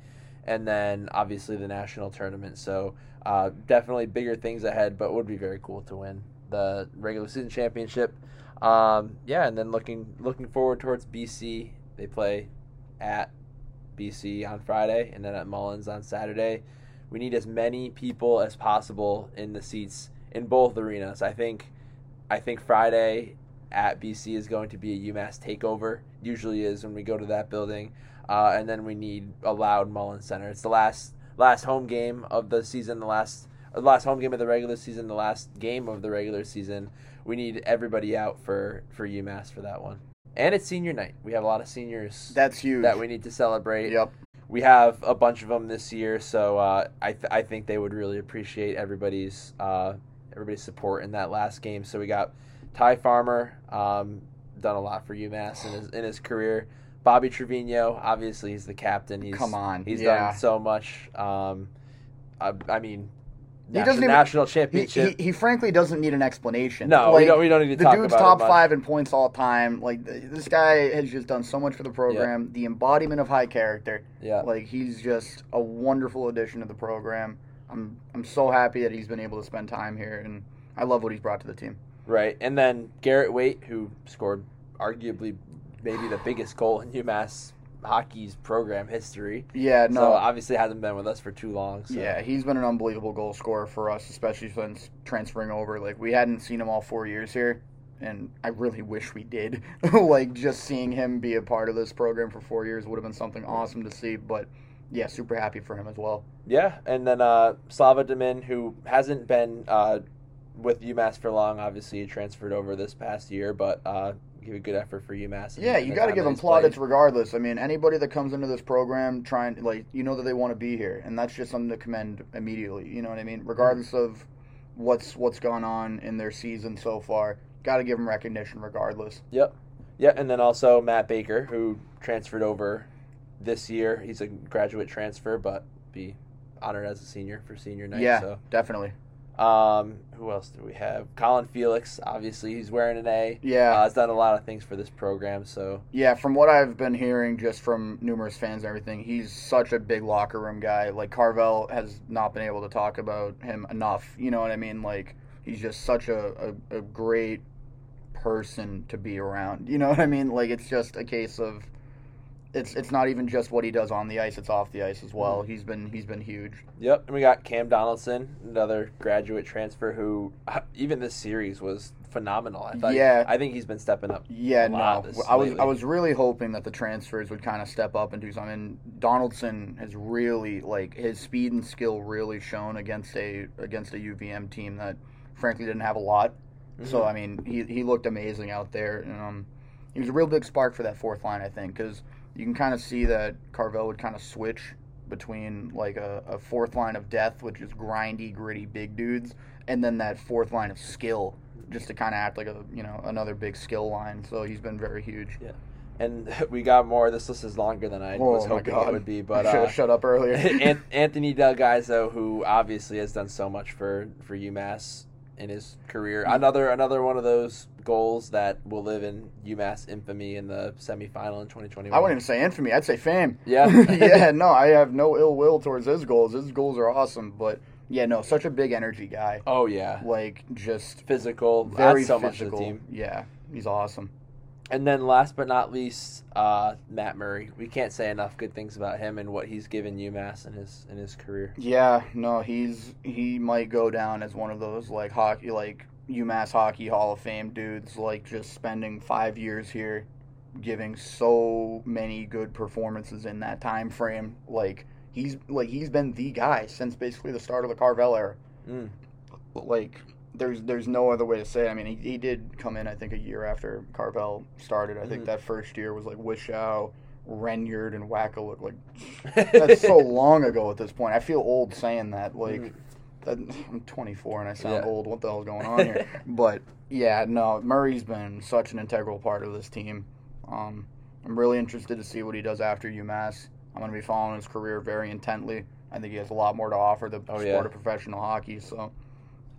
[0.47, 2.59] and then obviously the national tournament.
[2.59, 2.95] So
[3.25, 7.49] uh, definitely bigger things ahead, but would be very cool to win the regular season
[7.49, 8.15] championship.
[8.61, 11.71] Um, yeah, and then looking looking forward towards BC.
[11.97, 12.49] They play
[13.01, 13.31] at
[13.97, 16.63] BC on Friday, and then at Mullins on Saturday.
[17.11, 21.21] We need as many people as possible in the seats in both arenas.
[21.21, 21.71] I think,
[22.31, 23.37] I think Friday
[23.71, 26.01] at BC is going to be a UMass takeover.
[26.23, 27.93] Usually is when we go to that building,
[28.29, 30.49] uh, and then we need a loud Mullins Center.
[30.49, 33.01] It's the last last home game of the season.
[33.01, 35.07] The last the last home game of the regular season.
[35.07, 36.91] The last game of the regular season.
[37.25, 40.01] We need everybody out for for UMass for that one.
[40.37, 41.15] And it's senior night.
[41.23, 42.83] We have a lot of seniors That's huge.
[42.83, 43.93] that we need to celebrate.
[43.93, 44.13] Yep.
[44.49, 47.79] We have a bunch of them this year, so uh, I th- I think they
[47.79, 49.95] would really appreciate everybody's uh,
[50.33, 51.85] everybody's support in that last game.
[51.85, 52.33] So we got
[52.75, 54.21] Ty Farmer, um,
[54.61, 56.67] done a lot for UMass in his in his career.
[57.05, 59.21] Bobby Trivigno, obviously he's the captain.
[59.23, 59.85] He's Come on.
[59.85, 60.31] he's yeah.
[60.31, 61.11] done so much.
[61.15, 61.69] Um,
[62.41, 63.09] I, I mean,
[63.67, 65.17] He national, doesn't even- national championship.
[65.19, 66.89] he, he frankly doesn't need an explanation.
[66.89, 68.83] no, Like, we don't we don't need to the talk dude's top it five in
[68.83, 69.81] points all time.
[69.81, 72.51] Like this guy has just done so much for the program.
[72.53, 74.05] The embodiment of high character.
[74.21, 77.39] Yeah, Like he's just a wonderful addition to the program.
[77.71, 80.45] I'm I'm so happy that he's been able to spend time here, and
[80.77, 81.77] I love what he's brought to the team.
[82.07, 84.45] Right, and then Garrett Wait, who scored
[84.79, 85.37] arguably
[85.83, 87.53] maybe the biggest goal in UMass
[87.85, 89.45] hockey's program history.
[89.55, 90.01] Yeah, no.
[90.01, 91.85] So obviously hasn't been with us for too long.
[91.87, 91.95] So.
[91.95, 95.81] Yeah, he's been an unbelievable goal scorer for us, especially since transferring over.
[95.81, 97.63] Like we hadn't seen him all four years here,
[98.01, 99.63] and I really wish we did.
[99.93, 103.05] like just seeing him be a part of this program for four years would have
[103.05, 104.17] been something awesome to see.
[104.17, 104.47] But
[104.91, 106.25] yeah, super happy for him as well.
[106.47, 110.01] Yeah, and then uh, Slava Demin, who hasn't been uh,
[110.57, 114.13] with UMass for long, obviously he transferred over this past year, but uh,
[114.45, 115.59] give a good effort for UMass.
[115.59, 117.35] Yeah, you got to give them plaudits regardless.
[117.35, 120.51] I mean, anybody that comes into this program trying, like, you know that they want
[120.51, 122.89] to be here, and that's just something to commend immediately.
[122.89, 123.43] You know what I mean?
[123.45, 124.13] Regardless mm-hmm.
[124.13, 124.27] of
[124.77, 129.23] what's what's gone on in their season so far, got to give them recognition regardless.
[129.31, 129.55] Yep.
[129.99, 132.87] Yeah, and then also Matt Baker, who transferred over
[133.41, 134.03] this year.
[134.05, 136.17] He's a graduate transfer, but be
[136.61, 138.01] honored as a senior for senior night.
[138.01, 138.39] Yeah, so.
[138.51, 138.93] definitely.
[139.39, 141.09] Um, who else do we have?
[141.17, 143.39] Colin Felix, obviously he's wearing an A.
[143.43, 145.45] Yeah, uh, has done a lot of things for this program.
[145.45, 149.73] So yeah, from what I've been hearing, just from numerous fans and everything, he's such
[149.73, 150.91] a big locker room guy.
[150.91, 154.15] Like Carvel has not been able to talk about him enough.
[154.19, 154.83] You know what I mean?
[154.83, 157.41] Like he's just such a, a, a great
[158.15, 159.69] person to be around.
[159.69, 160.29] You know what I mean?
[160.29, 161.65] Like it's just a case of
[162.55, 165.03] it's it's not even just what he does on the ice; it's off the ice
[165.03, 165.39] as well.
[165.39, 165.53] Mm-hmm.
[165.53, 166.53] He's been he's been huge.
[166.81, 170.33] Yep, and we got Cam Donaldson, another graduate transfer who
[170.75, 172.63] even this series was phenomenal.
[172.65, 174.27] I thought, yeah, I think he's been stepping up.
[174.29, 177.97] Yeah, no, I was I was really hoping that the transfers would kind of step
[177.97, 178.79] up and do something.
[178.99, 184.51] Donaldson has really like his speed and skill really shown against a against a UVM
[184.51, 184.97] team that
[185.35, 186.35] frankly didn't have a lot.
[186.79, 186.91] Mm-hmm.
[186.91, 189.47] So I mean, he he looked amazing out there, and um,
[189.95, 191.41] he was a real big spark for that fourth line.
[191.41, 192.03] I think because
[192.35, 194.75] you can kind of see that Carvel would kind of switch
[195.09, 199.35] between like a, a, fourth line of death, which is grindy, gritty, big dudes,
[199.69, 201.37] and then that fourth line of skill,
[201.71, 204.25] just to kind of act like a you know another big skill line.
[204.29, 205.39] So he's been very huge.
[205.43, 205.53] Yeah.
[205.99, 207.11] And we got more.
[207.11, 209.91] This list is longer than I oh was hoping it would be, but uh, shut
[209.91, 210.35] up earlier.
[210.91, 215.05] Anthony Del Gaizo, who obviously has done so much for for UMass
[215.39, 216.35] in his career, mm-hmm.
[216.35, 221.43] another another one of those goals that will live in UMass infamy in the semifinal
[221.43, 221.93] in 2021.
[221.93, 222.73] I wouldn't even say infamy.
[222.73, 223.39] I'd say fame.
[223.45, 223.69] Yeah.
[223.91, 226.33] yeah, no, I have no ill will towards his goals.
[226.33, 229.41] His goals are awesome, but yeah, no, such a big energy guy.
[229.47, 230.01] Oh yeah.
[230.05, 232.79] Like just physical, very physical.
[232.91, 234.11] Yeah, he's awesome.
[234.73, 237.51] And then last but not least, uh, Matt Murray.
[237.59, 240.87] We can't say enough good things about him and what he's given UMass in his
[240.91, 241.53] in his career.
[241.59, 246.53] Yeah, no, he's he might go down as one of those like hockey like UMass
[246.53, 250.07] Hockey Hall of Fame dudes, like just spending five years here,
[250.63, 254.37] giving so many good performances in that time frame.
[254.49, 258.37] Like he's like he's been the guy since basically the start of the Carvel era.
[258.67, 258.89] Mm.
[259.55, 260.01] Like
[260.35, 261.67] there's there's no other way to say.
[261.67, 261.71] It.
[261.71, 264.97] I mean, he, he did come in I think a year after Carvel started.
[264.97, 265.11] I mm-hmm.
[265.11, 266.93] think that first year was like Wishow,
[267.29, 268.75] Renyard, and Wacka look like
[269.53, 271.15] that's so long ago at this point.
[271.15, 272.37] I feel old saying that.
[272.37, 272.61] Like.
[272.61, 272.79] Mm-hmm
[273.25, 274.91] I'm 24 and I sound yeah.
[274.91, 275.07] old.
[275.07, 276.09] What the hell's going on here?
[276.27, 280.05] but yeah, no, Murray's been such an integral part of this team.
[280.49, 280.87] Um,
[281.25, 283.49] I'm really interested to see what he does after UMass.
[283.75, 285.65] I'm going to be following his career very intently.
[285.91, 287.65] I think he has a lot more to offer the oh, sport yeah.
[287.65, 288.59] of professional hockey.
[288.59, 288.93] So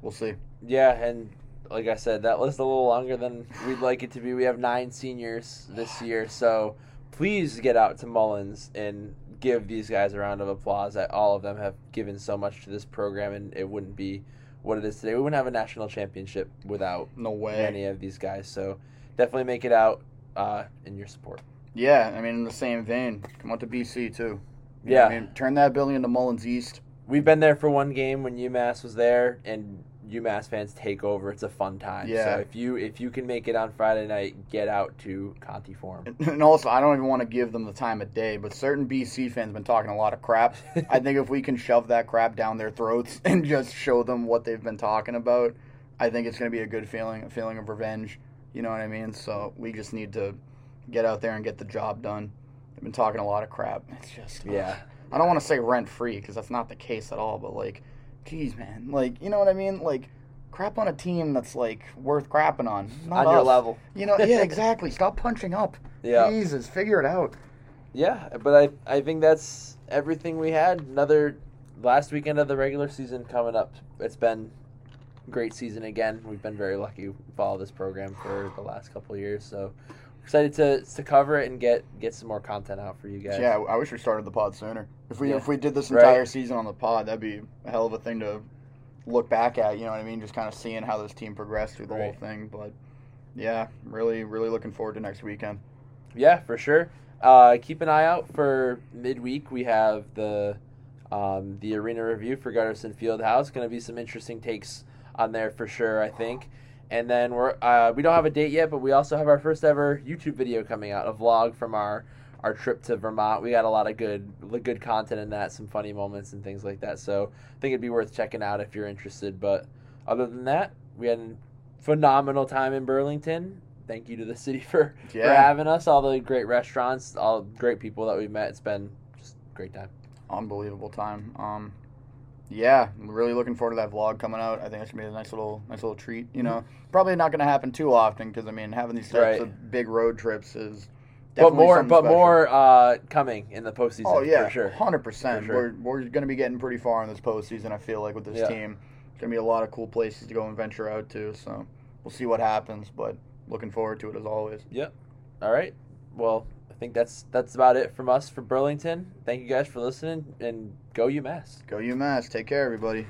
[0.04, 0.34] we'll see.
[0.66, 1.30] Yeah, and
[1.72, 4.36] like I said, that list a little longer than we'd like it to be.
[4.36, 6.76] We have nine seniors this year, so
[7.12, 11.36] please get out to Mullins and give these guys a round of applause that all
[11.36, 14.24] of them have given so much to this program, and it wouldn't be
[14.62, 15.16] what it is today.
[15.16, 18.48] We wouldn't have a national championship without no way any of these guys.
[18.48, 18.78] So
[19.18, 20.02] definitely make it out
[20.36, 21.42] uh, in your support.
[21.76, 24.40] Yeah, I mean, in the same vein, come out to BC too.
[24.86, 26.82] You yeah, I mean, turn that building into Mullins East.
[27.08, 29.84] We've been there for one game when UMass was there, and
[30.14, 31.32] UMass fans take over.
[31.32, 32.08] It's a fun time.
[32.08, 32.36] Yeah.
[32.36, 35.74] So if you if you can make it on Friday night, get out to Conte
[35.74, 36.16] Forum.
[36.20, 38.88] And also, I don't even want to give them the time of day, but certain
[38.88, 40.56] BC fans have been talking a lot of crap.
[40.90, 44.26] I think if we can shove that crap down their throats and just show them
[44.26, 45.56] what they've been talking about,
[46.00, 48.20] I think it's going to be a good feeling, a feeling of revenge.
[48.54, 49.14] You know what I mean?
[49.14, 50.36] So we just need to
[50.92, 52.32] get out there and get the job done.
[52.76, 53.84] They've been talking a lot of crap.
[54.00, 54.78] It's just yeah.
[55.12, 57.56] I don't want to say rent free because that's not the case at all, but
[57.56, 57.84] like
[58.26, 59.80] geez, man, like you know what I mean?
[59.80, 60.10] Like
[60.52, 62.90] crap on a team that's like worth crapping on.
[63.08, 63.32] Not on us.
[63.34, 63.80] your level.
[63.96, 64.92] You know, yeah, exactly.
[64.92, 65.78] Stop punching up.
[66.04, 66.30] Yeah.
[66.30, 67.34] Jesus, figure it out.
[67.94, 70.82] Yeah, but I I think that's everything we had.
[70.82, 71.38] Another
[71.82, 73.74] last weekend of the regular season coming up.
[74.00, 74.52] It's been
[75.30, 76.22] great season again.
[76.26, 79.44] We've been very lucky to follow this program for the last couple years.
[79.44, 79.74] So
[80.24, 83.40] excited to to cover it and get get some more content out for you guys.
[83.40, 84.88] Yeah, I wish we started the pod sooner.
[85.10, 85.36] If we yeah.
[85.36, 86.28] if we did this entire right.
[86.28, 88.42] season on the pod, that'd be a hell of a thing to
[89.06, 89.78] look back at.
[89.78, 90.22] You know what I mean?
[90.22, 92.04] Just kind of seeing how this team progressed through the right.
[92.04, 92.48] whole thing.
[92.48, 92.72] But
[93.36, 95.60] yeah, really really looking forward to next weekend.
[96.16, 96.90] Yeah, for sure.
[97.22, 99.52] uh, keep an eye out for midweek.
[99.52, 100.58] We have the
[101.12, 103.52] um, the arena review for Gutterson Fieldhouse.
[103.52, 104.84] Going to be some interesting takes
[105.16, 106.02] on there for sure.
[106.02, 106.50] I think.
[106.94, 109.40] And then we're uh, we don't have a date yet, but we also have our
[109.40, 112.06] first ever YouTube video coming out, a vlog from our
[112.44, 113.42] our trip to Vermont.
[113.42, 114.32] We got a lot of good
[114.62, 117.00] good content in that, some funny moments and things like that.
[117.00, 119.40] So I think it'd be worth checking out if you're interested.
[119.40, 119.66] But
[120.08, 121.36] other than that, we had a
[121.82, 123.60] phenomenal time in Burlington.
[123.88, 127.58] Thank you to the city for, for having us, all the great restaurants, all the
[127.58, 128.50] great people that we met.
[128.50, 129.90] It's been just a great time.
[130.30, 131.34] Unbelievable time.
[131.40, 131.72] Um,
[132.54, 134.60] yeah, I'm really looking forward to that vlog coming out.
[134.60, 136.28] I think it's gonna be a nice little, nice little treat.
[136.34, 139.42] You know, probably not gonna happen too often because I mean, having these types Right.
[139.42, 140.90] of big road trips is.
[141.36, 142.16] But more, but special.
[142.16, 144.04] more uh, coming in the postseason.
[144.06, 144.70] Oh yeah, for sure.
[144.70, 145.46] hundred percent.
[145.48, 145.56] Sure.
[145.56, 147.72] We're we're gonna be getting pretty far in this postseason.
[147.72, 148.48] I feel like with this Yeah.
[148.50, 148.78] team,
[149.12, 151.34] it's gonna be a lot of cool places to go and venture out to.
[151.34, 151.66] So
[152.04, 154.62] we'll see what happens, but looking forward to it as always.
[154.70, 154.94] Yep.
[155.42, 155.74] All right.
[156.16, 159.12] Well, I think that's that's about it from us for Burlington.
[159.26, 161.66] Thank you guys for listening, and go UMass.
[161.68, 162.30] Go UMass.
[162.30, 163.08] Take care, everybody.